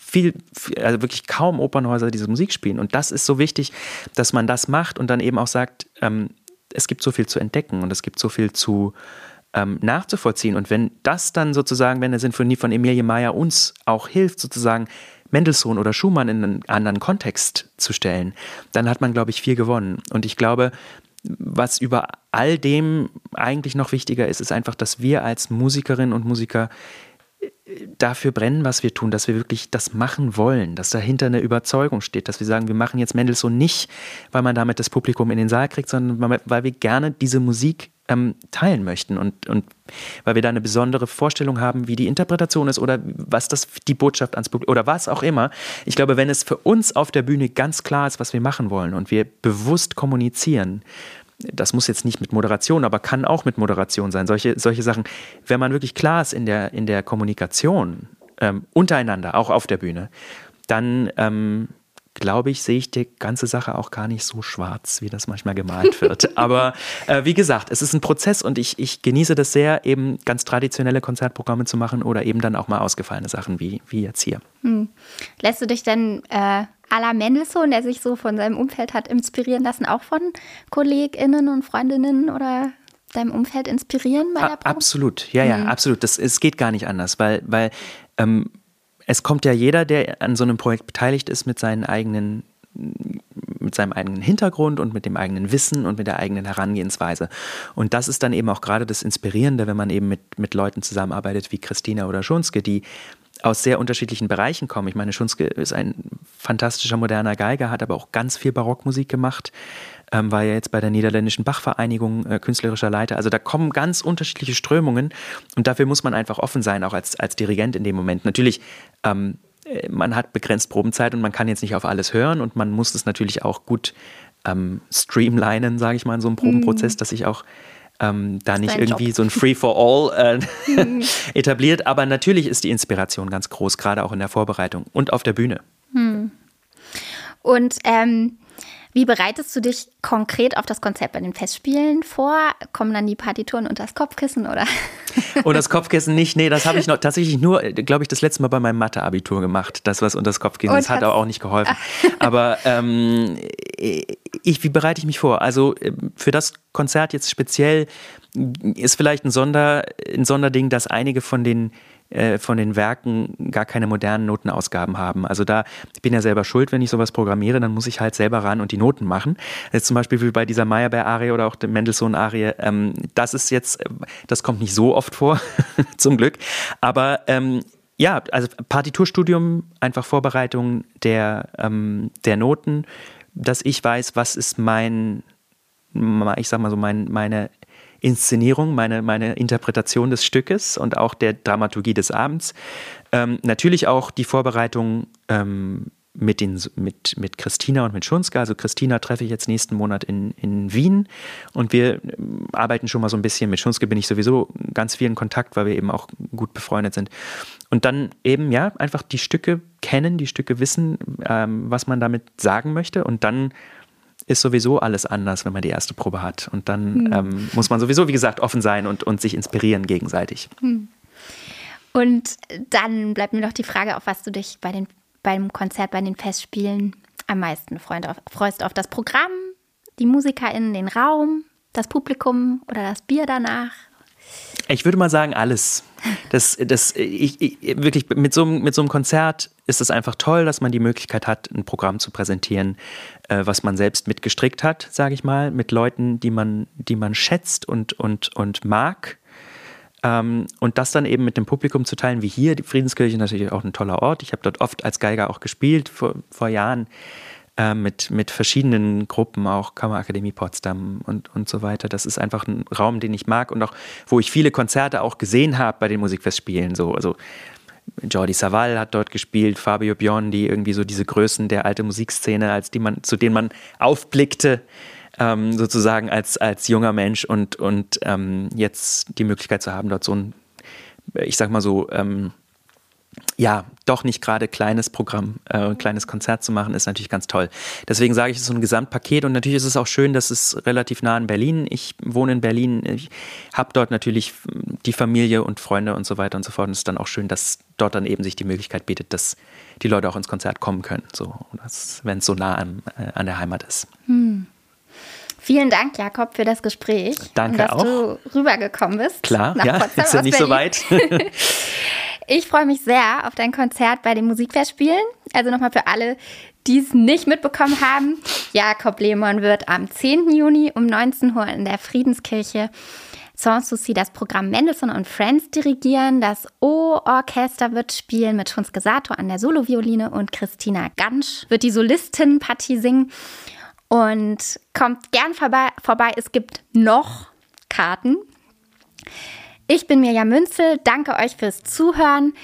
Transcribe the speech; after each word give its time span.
viel, 0.00 0.34
also 0.82 1.00
wirklich 1.02 1.26
kaum 1.26 1.60
Opernhäuser 1.60 2.10
diese 2.10 2.28
Musik 2.28 2.52
spielen. 2.52 2.78
Und 2.78 2.94
das 2.94 3.10
ist 3.10 3.24
so 3.24 3.38
wichtig, 3.38 3.72
dass 4.14 4.32
man 4.32 4.46
das 4.46 4.68
macht 4.68 4.98
und 4.98 5.08
dann 5.08 5.15
eben 5.20 5.38
auch 5.38 5.46
sagt, 5.46 5.88
ähm, 6.02 6.30
es 6.72 6.88
gibt 6.88 7.02
so 7.02 7.12
viel 7.12 7.26
zu 7.26 7.38
entdecken 7.38 7.82
und 7.82 7.90
es 7.90 8.02
gibt 8.02 8.18
so 8.18 8.28
viel 8.28 8.52
zu 8.52 8.92
ähm, 9.54 9.78
nachzuvollziehen. 9.80 10.56
Und 10.56 10.70
wenn 10.70 10.90
das 11.02 11.32
dann 11.32 11.54
sozusagen, 11.54 12.00
wenn 12.00 12.10
eine 12.10 12.18
Sinfonie 12.18 12.56
von 12.56 12.72
Emilie 12.72 13.02
Meyer 13.02 13.34
uns 13.34 13.74
auch 13.86 14.08
hilft, 14.08 14.40
sozusagen 14.40 14.86
Mendelssohn 15.30 15.78
oder 15.78 15.92
Schumann 15.92 16.28
in 16.28 16.44
einen 16.44 16.68
anderen 16.68 17.00
Kontext 17.00 17.70
zu 17.76 17.92
stellen, 17.92 18.34
dann 18.72 18.88
hat 18.88 19.00
man, 19.00 19.12
glaube 19.12 19.30
ich, 19.30 19.40
viel 19.40 19.56
gewonnen. 19.56 20.02
Und 20.10 20.24
ich 20.24 20.36
glaube, 20.36 20.70
was 21.24 21.80
über 21.80 22.08
all 22.30 22.58
dem 22.58 23.10
eigentlich 23.34 23.74
noch 23.74 23.92
wichtiger 23.92 24.28
ist, 24.28 24.40
ist 24.40 24.52
einfach, 24.52 24.74
dass 24.74 25.00
wir 25.00 25.24
als 25.24 25.50
Musikerinnen 25.50 26.12
und 26.12 26.24
Musiker 26.24 26.68
dafür 27.98 28.30
brennen, 28.30 28.64
was 28.64 28.82
wir 28.82 28.94
tun, 28.94 29.10
dass 29.10 29.26
wir 29.26 29.34
wirklich 29.34 29.70
das 29.70 29.92
machen 29.92 30.36
wollen, 30.36 30.76
dass 30.76 30.90
dahinter 30.90 31.26
eine 31.26 31.40
Überzeugung 31.40 32.00
steht, 32.00 32.28
dass 32.28 32.38
wir 32.38 32.46
sagen, 32.46 32.68
wir 32.68 32.76
machen 32.76 32.98
jetzt 32.98 33.14
Mendelssohn 33.14 33.58
nicht, 33.58 33.90
weil 34.30 34.42
man 34.42 34.54
damit 34.54 34.78
das 34.78 34.88
Publikum 34.88 35.30
in 35.32 35.38
den 35.38 35.48
Saal 35.48 35.68
kriegt, 35.68 35.88
sondern 35.88 36.38
weil 36.44 36.64
wir 36.64 36.70
gerne 36.70 37.10
diese 37.10 37.40
Musik 37.40 37.90
ähm, 38.08 38.36
teilen 38.52 38.84
möchten 38.84 39.18
und, 39.18 39.48
und 39.48 39.64
weil 40.22 40.36
wir 40.36 40.42
da 40.42 40.48
eine 40.48 40.60
besondere 40.60 41.08
Vorstellung 41.08 41.60
haben, 41.60 41.88
wie 41.88 41.96
die 41.96 42.06
Interpretation 42.06 42.68
ist 42.68 42.78
oder 42.78 43.00
was 43.04 43.48
das 43.48 43.66
die 43.88 43.94
Botschaft 43.94 44.36
ans 44.36 44.48
Publikum 44.48 44.70
oder 44.70 44.86
was 44.86 45.08
auch 45.08 45.24
immer. 45.24 45.50
Ich 45.86 45.96
glaube, 45.96 46.16
wenn 46.16 46.30
es 46.30 46.44
für 46.44 46.58
uns 46.58 46.94
auf 46.94 47.10
der 47.10 47.22
Bühne 47.22 47.48
ganz 47.48 47.82
klar 47.82 48.06
ist, 48.06 48.20
was 48.20 48.32
wir 48.32 48.40
machen 48.40 48.70
wollen 48.70 48.94
und 48.94 49.10
wir 49.10 49.24
bewusst 49.24 49.96
kommunizieren, 49.96 50.82
das 51.38 51.72
muss 51.72 51.86
jetzt 51.86 52.04
nicht 52.04 52.20
mit 52.20 52.32
Moderation, 52.32 52.84
aber 52.84 52.98
kann 52.98 53.24
auch 53.24 53.44
mit 53.44 53.58
Moderation 53.58 54.10
sein. 54.10 54.26
Solche, 54.26 54.58
solche 54.58 54.82
Sachen, 54.82 55.04
wenn 55.46 55.60
man 55.60 55.72
wirklich 55.72 55.94
klar 55.94 56.22
ist 56.22 56.32
in 56.32 56.46
der, 56.46 56.72
in 56.72 56.86
der 56.86 57.02
Kommunikation 57.02 58.08
ähm, 58.40 58.64
untereinander, 58.72 59.34
auch 59.34 59.50
auf 59.50 59.66
der 59.66 59.76
Bühne, 59.76 60.08
dann 60.66 61.10
ähm, 61.16 61.68
glaube 62.14 62.50
ich, 62.50 62.62
sehe 62.62 62.78
ich 62.78 62.90
die 62.90 63.06
ganze 63.18 63.46
Sache 63.46 63.76
auch 63.76 63.90
gar 63.90 64.08
nicht 64.08 64.24
so 64.24 64.40
schwarz, 64.40 65.02
wie 65.02 65.10
das 65.10 65.26
manchmal 65.26 65.54
gemalt 65.54 66.00
wird. 66.00 66.36
Aber 66.36 66.72
äh, 67.06 67.24
wie 67.24 67.34
gesagt, 67.34 67.70
es 67.70 67.82
ist 67.82 67.92
ein 67.92 68.00
Prozess 68.00 68.42
und 68.42 68.58
ich, 68.58 68.78
ich 68.78 69.02
genieße 69.02 69.34
das 69.34 69.52
sehr, 69.52 69.84
eben 69.84 70.18
ganz 70.24 70.44
traditionelle 70.44 71.00
Konzertprogramme 71.00 71.66
zu 71.66 71.76
machen 71.76 72.02
oder 72.02 72.24
eben 72.24 72.40
dann 72.40 72.56
auch 72.56 72.68
mal 72.68 72.78
ausgefallene 72.78 73.28
Sachen 73.28 73.60
wie, 73.60 73.82
wie 73.86 74.02
jetzt 74.02 74.22
hier. 74.22 74.40
Hm. 74.62 74.88
Lässt 75.42 75.60
du 75.60 75.66
dich 75.66 75.82
denn 75.82 76.22
äh, 76.30 76.64
à 76.90 77.00
la 77.00 77.12
Mendelssohn, 77.12 77.70
der 77.70 77.82
sich 77.82 78.00
so 78.00 78.16
von 78.16 78.36
seinem 78.36 78.56
Umfeld 78.56 78.94
hat 78.94 79.08
inspirieren 79.08 79.62
lassen, 79.62 79.86
auch 79.86 80.02
von 80.02 80.20
KollegInnen 80.70 81.48
und 81.48 81.64
Freundinnen 81.64 82.30
oder 82.30 82.72
deinem 83.12 83.32
Umfeld 83.32 83.68
inspirieren 83.68 84.28
bei 84.34 84.40
der 84.40 84.56
Probe? 84.56 84.66
Absolut, 84.66 85.32
ja, 85.32 85.44
ja, 85.44 85.58
mhm. 85.58 85.66
absolut. 85.66 86.02
Das, 86.02 86.18
es 86.18 86.40
geht 86.40 86.58
gar 86.58 86.70
nicht 86.70 86.86
anders, 86.86 87.18
weil, 87.18 87.42
weil 87.46 87.70
ähm, 88.18 88.50
es 89.06 89.22
kommt 89.22 89.44
ja 89.44 89.52
jeder, 89.52 89.84
der 89.84 90.20
an 90.20 90.36
so 90.36 90.44
einem 90.44 90.56
Projekt 90.56 90.86
beteiligt 90.86 91.28
ist, 91.28 91.46
mit 91.46 91.58
seinen 91.58 91.84
eigenen 91.84 92.44
mit 93.58 93.74
seinem 93.74 93.92
eigenen 93.92 94.20
Hintergrund 94.20 94.80
und 94.80 94.92
mit 94.92 95.06
dem 95.06 95.16
eigenen 95.16 95.50
Wissen 95.50 95.86
und 95.86 95.96
mit 95.98 96.06
der 96.06 96.18
eigenen 96.18 96.44
Herangehensweise. 96.44 97.28
Und 97.74 97.94
das 97.94 98.06
ist 98.06 98.22
dann 98.22 98.32
eben 98.32 98.48
auch 98.50 98.60
gerade 98.60 98.86
das 98.86 99.02
Inspirierende, 99.02 99.66
wenn 99.66 99.76
man 99.76 99.88
eben 99.88 100.08
mit, 100.08 100.38
mit 100.38 100.52
Leuten 100.54 100.82
zusammenarbeitet 100.82 101.52
wie 101.52 101.58
Christina 101.58 102.06
oder 102.06 102.22
Schunske, 102.22 102.62
die 102.62 102.82
aus 103.42 103.62
sehr 103.62 103.78
unterschiedlichen 103.78 104.28
Bereichen 104.28 104.68
kommen. 104.68 104.88
Ich 104.88 104.94
meine, 104.94 105.12
Schunske 105.12 105.44
ist 105.44 105.72
ein 105.72 105.94
fantastischer 106.38 106.96
moderner 106.96 107.36
Geiger, 107.36 107.70
hat 107.70 107.82
aber 107.82 107.94
auch 107.94 108.12
ganz 108.12 108.36
viel 108.36 108.52
Barockmusik 108.52 109.08
gemacht, 109.08 109.52
ähm, 110.12 110.30
war 110.30 110.42
ja 110.42 110.54
jetzt 110.54 110.70
bei 110.70 110.80
der 110.80 110.90
Niederländischen 110.90 111.44
Bachvereinigung 111.44 112.26
äh, 112.26 112.38
künstlerischer 112.38 112.90
Leiter. 112.90 113.16
Also 113.16 113.28
da 113.28 113.38
kommen 113.38 113.70
ganz 113.70 114.00
unterschiedliche 114.00 114.54
Strömungen 114.54 115.12
und 115.56 115.66
dafür 115.66 115.86
muss 115.86 116.04
man 116.04 116.14
einfach 116.14 116.38
offen 116.38 116.62
sein, 116.62 116.84
auch 116.84 116.92
als, 116.92 117.18
als 117.18 117.36
Dirigent 117.36 117.76
in 117.76 117.84
dem 117.84 117.96
Moment. 117.96 118.24
Natürlich, 118.24 118.60
ähm, 119.02 119.38
äh, 119.64 119.88
man 119.88 120.14
hat 120.14 120.32
begrenzt 120.32 120.70
Probenzeit 120.70 121.14
und 121.14 121.20
man 121.20 121.32
kann 121.32 121.48
jetzt 121.48 121.62
nicht 121.62 121.74
auf 121.74 121.84
alles 121.84 122.12
hören 122.14 122.40
und 122.40 122.56
man 122.56 122.70
muss 122.70 122.94
es 122.94 123.06
natürlich 123.06 123.44
auch 123.44 123.66
gut 123.66 123.94
ähm, 124.44 124.80
streamlinen, 124.92 125.78
sage 125.78 125.96
ich 125.96 126.06
mal, 126.06 126.14
in 126.14 126.20
so 126.20 126.28
einem 126.28 126.36
Probenprozess, 126.36 126.94
mhm. 126.94 126.98
dass 126.98 127.12
ich 127.12 127.26
auch 127.26 127.44
ähm, 128.00 128.38
da 128.44 128.58
nicht 128.58 128.76
irgendwie 128.76 129.06
Job. 129.06 129.14
so 129.14 129.22
ein 129.22 129.30
Free-for-All 129.30 130.40
äh, 130.40 130.84
mhm. 130.84 131.02
etabliert. 131.34 131.86
Aber 131.86 132.06
natürlich 132.06 132.46
ist 132.46 132.64
die 132.64 132.70
Inspiration 132.70 133.30
ganz 133.30 133.48
groß, 133.48 133.78
gerade 133.78 134.04
auch 134.04 134.12
in 134.12 134.18
der 134.18 134.28
Vorbereitung 134.28 134.84
und 134.92 135.12
auf 135.12 135.22
der 135.22 135.32
Bühne. 135.32 135.60
Mhm. 135.92 136.30
Und 137.42 137.76
ähm, 137.84 138.38
wie 138.96 139.04
bereitest 139.04 139.54
du 139.54 139.60
dich 139.60 139.88
konkret 140.00 140.56
auf 140.56 140.64
das 140.64 140.80
Konzept 140.80 141.12
bei 141.12 141.20
den 141.20 141.34
Festspielen 141.34 142.02
vor? 142.02 142.34
Kommen 142.72 142.94
dann 142.94 143.06
die 143.06 143.14
Partituren 143.14 143.66
unter 143.66 143.84
das 143.84 143.94
Kopfkissen 143.94 144.46
oder? 144.46 144.64
Und 145.44 145.54
das 145.54 145.68
Kopfkissen 145.68 146.14
nicht, 146.14 146.34
nee, 146.34 146.48
das 146.48 146.64
habe 146.64 146.78
ich 146.78 146.86
noch 146.86 146.96
tatsächlich 146.96 147.38
nur, 147.38 147.60
glaube 147.60 148.04
ich, 148.04 148.08
das 148.08 148.22
letzte 148.22 148.40
Mal 148.40 148.48
bei 148.48 148.58
meinem 148.58 148.78
Mathe-Abitur 148.78 149.42
gemacht. 149.42 149.86
Das, 149.86 150.00
was 150.00 150.14
unter 150.14 150.30
das 150.30 150.40
Kopfkissen 150.40 150.78
ist, 150.78 150.88
hat 150.88 151.04
auch 151.04 151.26
nicht 151.26 151.40
geholfen. 151.40 151.76
Aber 152.20 152.56
ähm, 152.64 153.36
ich, 153.76 154.64
wie 154.64 154.70
bereite 154.70 154.98
ich 154.98 155.04
mich 155.04 155.18
vor? 155.18 155.42
Also 155.42 155.74
für 156.14 156.30
das 156.30 156.54
Konzert 156.72 157.12
jetzt 157.12 157.30
speziell 157.30 157.88
ist 158.74 158.96
vielleicht 158.96 159.26
ein, 159.26 159.30
Sonder, 159.30 159.84
ein 160.10 160.24
Sonderding, 160.24 160.70
dass 160.70 160.86
einige 160.86 161.20
von 161.20 161.44
den 161.44 161.70
äh, 162.10 162.38
von 162.38 162.56
den 162.56 162.76
Werken 162.76 163.50
gar 163.50 163.64
keine 163.64 163.86
modernen 163.86 164.26
Notenausgaben 164.26 164.96
haben. 164.96 165.26
Also 165.26 165.44
da, 165.44 165.64
ich 165.94 166.02
bin 166.02 166.12
ja 166.12 166.22
selber 166.22 166.44
schuld, 166.44 166.72
wenn 166.72 166.82
ich 166.82 166.90
sowas 166.90 167.12
programmiere, 167.12 167.58
dann 167.58 167.72
muss 167.72 167.86
ich 167.86 168.00
halt 168.00 168.14
selber 168.14 168.44
ran 168.44 168.60
und 168.60 168.72
die 168.72 168.76
Noten 168.76 169.04
machen. 169.04 169.36
Jetzt 169.72 169.86
zum 169.86 169.94
Beispiel 169.94 170.20
wie 170.20 170.30
bei 170.30 170.46
dieser 170.46 170.64
Meyerbeer-Arie 170.64 171.32
oder 171.32 171.46
auch 171.46 171.56
der 171.56 171.68
Mendelssohn-Arie, 171.68 172.52
ähm, 172.58 172.94
das 173.14 173.34
ist 173.34 173.50
jetzt, 173.50 173.82
das 174.26 174.42
kommt 174.42 174.60
nicht 174.60 174.74
so 174.74 174.94
oft 174.94 175.14
vor, 175.14 175.40
zum 175.96 176.16
Glück. 176.16 176.38
Aber 176.80 177.20
ähm, 177.26 177.62
ja, 177.98 178.22
also 178.30 178.48
Partiturstudium, 178.68 179.64
einfach 179.80 180.04
Vorbereitung 180.04 180.84
der, 181.02 181.48
ähm, 181.58 182.10
der 182.24 182.36
Noten, 182.36 182.84
dass 183.34 183.62
ich 183.64 183.82
weiß, 183.82 184.16
was 184.16 184.36
ist 184.36 184.58
mein, 184.58 185.22
ich 186.36 186.48
sag 186.48 186.60
mal 186.60 186.70
so, 186.70 186.76
mein, 186.76 187.06
meine 187.10 187.50
Inszenierung, 188.06 188.76
meine, 188.76 189.02
meine 189.02 189.32
Interpretation 189.32 190.10
des 190.10 190.24
Stückes 190.24 190.78
und 190.78 190.96
auch 190.96 191.12
der 191.12 191.32
Dramaturgie 191.32 191.92
des 191.92 192.12
Abends. 192.12 192.54
Ähm, 193.10 193.40
natürlich 193.42 193.88
auch 193.88 194.12
die 194.12 194.22
Vorbereitung 194.22 195.08
ähm, 195.28 195.86
mit, 196.14 196.40
den, 196.40 196.56
mit, 196.76 197.16
mit 197.18 197.36
Christina 197.36 197.84
und 197.84 197.92
mit 197.92 198.04
Schunska. 198.04 198.38
Also 198.38 198.54
Christina 198.54 199.00
treffe 199.00 199.24
ich 199.24 199.30
jetzt 199.30 199.48
nächsten 199.48 199.74
Monat 199.74 200.04
in, 200.04 200.30
in 200.40 200.72
Wien 200.72 201.08
und 201.52 201.72
wir 201.72 202.00
ähm, 202.04 202.46
arbeiten 202.52 202.86
schon 202.86 203.00
mal 203.00 203.08
so 203.08 203.16
ein 203.16 203.22
bisschen. 203.22 203.50
Mit 203.50 203.58
Schunske 203.58 203.88
bin 203.88 203.98
ich 203.98 204.06
sowieso 204.06 204.50
ganz 204.72 204.94
viel 204.94 205.08
in 205.08 205.16
Kontakt, 205.16 205.56
weil 205.56 205.66
wir 205.66 205.74
eben 205.74 205.90
auch 205.90 206.06
gut 206.36 206.54
befreundet 206.54 206.94
sind. 206.94 207.10
Und 207.70 207.84
dann 207.84 208.10
eben, 208.22 208.52
ja, 208.52 208.72
einfach 208.78 209.02
die 209.02 209.18
Stücke 209.18 209.60
kennen, 209.82 210.16
die 210.16 210.28
Stücke 210.28 210.60
wissen, 210.60 210.96
ähm, 211.24 211.72
was 211.72 211.88
man 211.88 211.98
damit 211.98 212.40
sagen 212.40 212.72
möchte 212.72 213.02
und 213.02 213.24
dann 213.24 213.52
ist 214.26 214.40
sowieso 214.40 214.80
alles 214.80 215.06
anders, 215.06 215.44
wenn 215.44 215.52
man 215.52 215.62
die 215.62 215.68
erste 215.68 215.94
Probe 215.94 216.22
hat. 216.22 216.48
Und 216.52 216.68
dann 216.68 217.06
hm. 217.06 217.12
ähm, 217.12 217.50
muss 217.52 217.70
man 217.70 217.80
sowieso, 217.80 218.08
wie 218.08 218.12
gesagt, 218.12 218.40
offen 218.40 218.60
sein 218.60 218.86
und, 218.86 219.04
und 219.04 219.20
sich 219.20 219.34
inspirieren 219.34 219.86
gegenseitig. 219.86 220.48
Hm. 220.60 220.88
Und 221.92 222.36
dann 222.68 223.14
bleibt 223.14 223.32
mir 223.32 223.40
noch 223.40 223.52
die 223.52 223.64
Frage, 223.64 223.96
auf 223.96 224.06
was 224.06 224.22
du 224.22 224.30
dich 224.30 224.58
bei 224.60 224.72
den, 224.72 224.86
beim 225.22 225.52
Konzert, 225.52 225.92
bei 225.92 226.00
den 226.00 226.16
Festspielen 226.16 226.94
am 227.26 227.40
meisten 227.40 227.78
freust. 227.78 228.08
Auf, 228.08 228.16
freust 228.30 228.62
auf 228.62 228.74
das 228.74 228.88
Programm, 228.88 229.30
die 229.98 230.06
MusikerInnen, 230.06 230.74
den 230.74 230.88
Raum, 230.88 231.44
das 231.72 231.88
Publikum 231.88 232.62
oder 232.68 232.82
das 232.82 233.02
Bier 233.02 233.26
danach? 233.26 233.72
Ich 234.68 234.84
würde 234.84 234.98
mal 234.98 235.08
sagen, 235.08 235.34
alles. 235.34 235.84
Das, 236.30 236.56
das, 236.60 236.94
ich, 236.96 237.40
ich, 237.40 237.76
wirklich 237.76 238.08
mit 238.10 238.34
so, 238.34 238.44
mit 238.44 238.74
so 238.74 238.82
einem 238.82 238.88
Konzert 238.88 239.50
ist 239.66 239.80
es 239.80 239.90
einfach 239.90 240.14
toll, 240.14 240.44
dass 240.44 240.60
man 240.60 240.72
die 240.72 240.78
Möglichkeit 240.78 241.26
hat, 241.26 241.50
ein 241.50 241.64
Programm 241.64 241.98
zu 241.98 242.10
präsentieren, 242.10 242.76
äh, 243.28 243.42
was 243.44 243.62
man 243.62 243.76
selbst 243.76 244.08
mitgestrickt 244.08 244.62
hat, 244.62 244.88
sage 244.90 245.14
ich 245.14 245.24
mal, 245.24 245.50
mit 245.50 245.72
Leuten, 245.72 246.20
die 246.20 246.30
man, 246.30 246.66
die 246.76 246.96
man 246.96 247.14
schätzt 247.14 247.68
und, 247.68 247.92
und, 247.94 248.34
und 248.36 248.64
mag. 248.64 249.18
Ähm, 250.02 250.46
und 250.60 250.78
das 250.78 250.92
dann 250.92 251.06
eben 251.06 251.24
mit 251.24 251.36
dem 251.36 251.46
Publikum 251.46 251.84
zu 251.84 251.96
teilen, 251.96 252.22
wie 252.22 252.28
hier. 252.28 252.54
Die 252.54 252.62
Friedenskirche 252.62 253.14
ist 253.14 253.20
natürlich 253.20 253.52
auch 253.52 253.64
ein 253.64 253.72
toller 253.72 254.02
Ort. 254.02 254.22
Ich 254.22 254.32
habe 254.32 254.42
dort 254.42 254.60
oft 254.60 254.84
als 254.84 255.00
Geiger 255.00 255.30
auch 255.30 255.40
gespielt 255.40 255.88
vor, 255.88 256.14
vor 256.30 256.48
Jahren 256.48 256.86
äh, 257.56 257.74
mit, 257.74 258.10
mit 258.10 258.30
verschiedenen 258.30 259.08
Gruppen, 259.08 259.46
auch 259.46 259.74
Kammerakademie 259.74 260.32
Potsdam 260.32 261.00
und, 261.04 261.34
und 261.34 261.48
so 261.48 261.62
weiter. 261.62 261.88
Das 261.88 262.06
ist 262.06 262.18
einfach 262.18 262.46
ein 262.46 262.64
Raum, 262.76 263.00
den 263.00 263.14
ich 263.14 263.26
mag 263.26 263.50
und 263.50 263.62
auch, 263.62 263.72
wo 264.06 264.20
ich 264.20 264.30
viele 264.30 264.50
Konzerte 264.50 265.02
auch 265.02 265.18
gesehen 265.18 265.58
habe 265.58 265.78
bei 265.80 265.88
den 265.88 266.00
Musikfestspielen. 266.00 266.74
So, 266.74 266.94
also 266.94 267.16
Jordi 268.02 268.32
Savall 268.32 268.78
hat 268.78 268.94
dort 268.94 269.10
gespielt, 269.10 269.58
Fabio 269.58 269.94
Biondi, 269.94 270.46
irgendwie 270.46 270.72
so 270.72 270.84
diese 270.84 271.04
Größen 271.04 271.48
der 271.48 271.64
alten 271.64 271.86
Musikszene, 271.86 272.52
als 272.52 272.70
die 272.70 272.78
man, 272.78 273.02
zu 273.02 273.16
denen 273.16 273.34
man 273.34 273.50
aufblickte, 273.78 274.60
ähm, 275.18 275.52
sozusagen 275.52 276.10
als, 276.10 276.36
als 276.36 276.68
junger 276.68 276.92
Mensch 276.92 277.24
und, 277.24 277.56
und 277.56 277.98
ähm, 278.02 278.50
jetzt 278.54 279.18
die 279.18 279.24
Möglichkeit 279.24 279.62
zu 279.62 279.72
haben, 279.72 279.88
dort 279.88 280.04
so 280.04 280.14
ein, 280.14 280.34
ich 281.14 281.36
sag 281.36 281.50
mal 281.50 281.60
so, 281.62 281.88
ähm, 281.90 282.32
ja, 283.38 283.64
doch 283.84 284.02
nicht 284.02 284.22
gerade 284.22 284.48
kleines 284.48 284.88
Programm, 284.88 285.36
äh, 285.50 285.74
kleines 285.74 286.06
Konzert 286.06 286.42
zu 286.42 286.52
machen, 286.52 286.74
ist 286.74 286.86
natürlich 286.86 287.10
ganz 287.10 287.26
toll. 287.26 287.50
Deswegen 287.86 288.14
sage 288.14 288.30
ich, 288.30 288.36
es 288.36 288.42
ist 288.42 288.48
so 288.48 288.54
ein 288.54 288.60
Gesamtpaket 288.60 289.24
und 289.24 289.32
natürlich 289.32 289.56
ist 289.56 289.64
es 289.64 289.76
auch 289.76 289.86
schön, 289.86 290.12
dass 290.12 290.30
es 290.30 290.64
relativ 290.64 291.02
nah 291.02 291.16
in 291.18 291.26
Berlin. 291.26 291.66
Ich 291.68 291.94
wohne 292.02 292.32
in 292.32 292.40
Berlin, 292.40 292.82
ich 292.86 293.10
habe 293.52 293.70
dort 293.72 293.90
natürlich 293.90 294.32
die 294.86 294.92
Familie 294.92 295.44
und 295.44 295.60
Freunde 295.60 295.94
und 295.94 296.06
so 296.06 296.16
weiter 296.16 296.36
und 296.36 296.44
so 296.44 296.50
fort. 296.50 296.68
Und 296.68 296.72
es 296.72 296.78
ist 296.78 296.88
dann 296.88 296.98
auch 296.98 297.06
schön, 297.06 297.28
dass 297.28 297.58
dort 297.76 297.94
dann 297.94 298.06
eben 298.06 298.24
sich 298.24 298.36
die 298.36 298.44
Möglichkeit 298.44 298.86
bietet, 298.86 299.12
dass 299.12 299.36
die 299.82 299.88
Leute 299.88 300.08
auch 300.08 300.16
ins 300.16 300.28
Konzert 300.28 300.60
kommen 300.60 300.80
können, 300.80 301.02
so, 301.12 301.34
wenn 302.02 302.18
es 302.18 302.26
so 302.26 302.34
nah 302.34 302.54
an, 302.54 302.82
äh, 302.98 303.12
an 303.14 303.26
der 303.26 303.38
Heimat 303.38 303.62
ist. 303.64 303.86
Hm. 304.06 304.46
Vielen 305.38 305.70
Dank, 305.70 305.96
Jakob, 305.98 306.34
für 306.34 306.44
das 306.44 306.62
Gespräch. 306.62 307.14
Danke 307.34 307.52
und 307.52 307.58
dass 307.58 307.70
auch. 307.70 307.84
du 307.84 308.18
rübergekommen 308.34 308.98
bist. 308.98 309.22
Klar, 309.22 309.54
ja, 309.64 309.78
Potsdam 309.78 310.04
ist 310.04 310.14
ja 310.14 310.22
nicht 310.22 310.38
so 310.38 310.48
weit. 310.48 310.82
Ich 312.28 312.48
freue 312.48 312.66
mich 312.66 312.80
sehr 312.80 313.26
auf 313.26 313.34
dein 313.34 313.52
Konzert 313.52 314.02
bei 314.02 314.14
den 314.14 314.26
Musikfestspielen. 314.26 315.04
Also 315.32 315.50
nochmal 315.50 315.70
für 315.70 315.86
alle, 315.86 316.16
die 316.66 316.80
es 316.80 316.92
nicht 316.92 317.26
mitbekommen 317.26 317.80
haben. 317.80 318.18
Jakob 318.52 318.98
Lehmann 318.98 319.42
wird 319.42 319.68
am 319.68 319.88
10. 319.88 320.34
Juni 320.34 320.72
um 320.74 320.86
19 320.86 321.36
Uhr 321.36 321.46
in 321.46 321.64
der 321.64 321.78
Friedenskirche 321.78 322.70
Sanssouci 323.36 323.92
das 323.92 324.10
Programm 324.10 324.50
Mendelssohn 324.50 324.90
und 324.90 325.06
Friends 325.06 325.50
dirigieren. 325.50 326.20
Das 326.20 326.46
O-Orchester 326.60 327.72
wird 327.72 327.92
spielen 327.92 328.36
mit 328.36 328.48
Schunske 328.50 328.80
Sato 328.80 329.14
an 329.14 329.28
der 329.28 329.38
Solovioline 329.38 330.10
und 330.10 330.32
Christina 330.32 330.88
Gansch 330.96 331.46
wird 331.48 331.62
die 331.62 331.70
Solistenpartie 331.70 332.78
singen. 332.78 333.12
Und 333.88 334.58
kommt 334.74 335.12
gern 335.12 335.34
vorbei, 335.34 335.68
vorbei. 335.80 336.10
Es 336.16 336.32
gibt 336.32 336.64
noch 336.72 337.28
Karten. 337.68 338.16
Ich 339.68 339.88
bin 339.88 340.00
Mirja 340.00 340.24
Münzel, 340.24 340.78
danke 340.84 341.16
euch 341.16 341.34
fürs 341.34 341.64
Zuhören. 341.64 342.34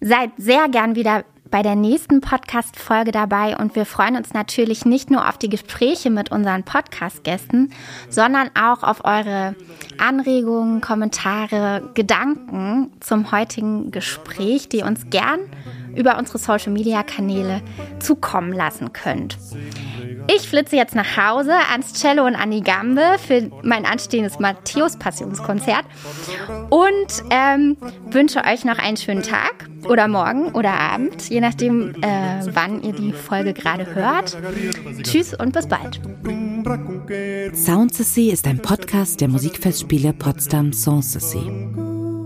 Seid 0.00 0.30
sehr 0.36 0.68
gern 0.68 0.94
wieder 0.94 1.24
bei 1.50 1.62
der 1.62 1.74
nächsten 1.74 2.20
Podcast-Folge 2.20 3.10
dabei 3.10 3.56
und 3.56 3.74
wir 3.74 3.84
freuen 3.84 4.14
uns 4.14 4.34
natürlich 4.34 4.84
nicht 4.84 5.10
nur 5.10 5.28
auf 5.28 5.36
die 5.36 5.48
Gespräche 5.48 6.10
mit 6.10 6.30
unseren 6.30 6.62
Podcast-Gästen, 6.62 7.72
sondern 8.08 8.50
auch 8.54 8.84
auf 8.84 9.04
eure 9.04 9.56
Anregungen, 9.98 10.80
Kommentare, 10.80 11.90
Gedanken 11.94 12.92
zum 13.00 13.32
heutigen 13.32 13.90
Gespräch, 13.90 14.68
die 14.68 14.84
uns 14.84 15.10
gern 15.10 15.40
über 15.96 16.18
unsere 16.18 16.38
Social-Media-Kanäle 16.38 17.62
zukommen 17.98 18.52
lassen 18.52 18.92
könnt. 18.92 19.36
Ich 20.36 20.48
flitze 20.48 20.76
jetzt 20.76 20.94
nach 20.94 21.16
Hause 21.16 21.54
ans 21.72 21.94
Cello 21.94 22.24
und 22.24 22.36
an 22.36 22.50
die 22.50 22.62
Gambe 22.62 23.16
für 23.26 23.50
mein 23.62 23.84
anstehendes 23.84 24.38
Matthäus-Passionskonzert 24.38 25.84
und 26.70 27.24
ähm, 27.30 27.76
wünsche 28.10 28.44
euch 28.44 28.64
noch 28.64 28.78
einen 28.78 28.96
schönen 28.96 29.22
Tag 29.22 29.68
oder 29.88 30.06
morgen 30.06 30.52
oder 30.52 30.72
Abend, 30.72 31.28
je 31.30 31.40
nachdem, 31.40 31.94
äh, 32.02 32.42
wann 32.52 32.82
ihr 32.82 32.92
die 32.92 33.12
Folge 33.12 33.54
gerade 33.54 33.92
hört. 33.94 34.36
Tschüss 35.02 35.34
und 35.34 35.52
bis 35.52 35.66
bald. 35.66 36.00
Soundsessy 37.54 38.30
ist 38.30 38.46
ein 38.46 38.58
Podcast 38.58 39.20
der 39.20 39.28
Musikfestspiele 39.28 40.12
Potsdam 40.12 40.72
Sanssouci. 40.72 41.89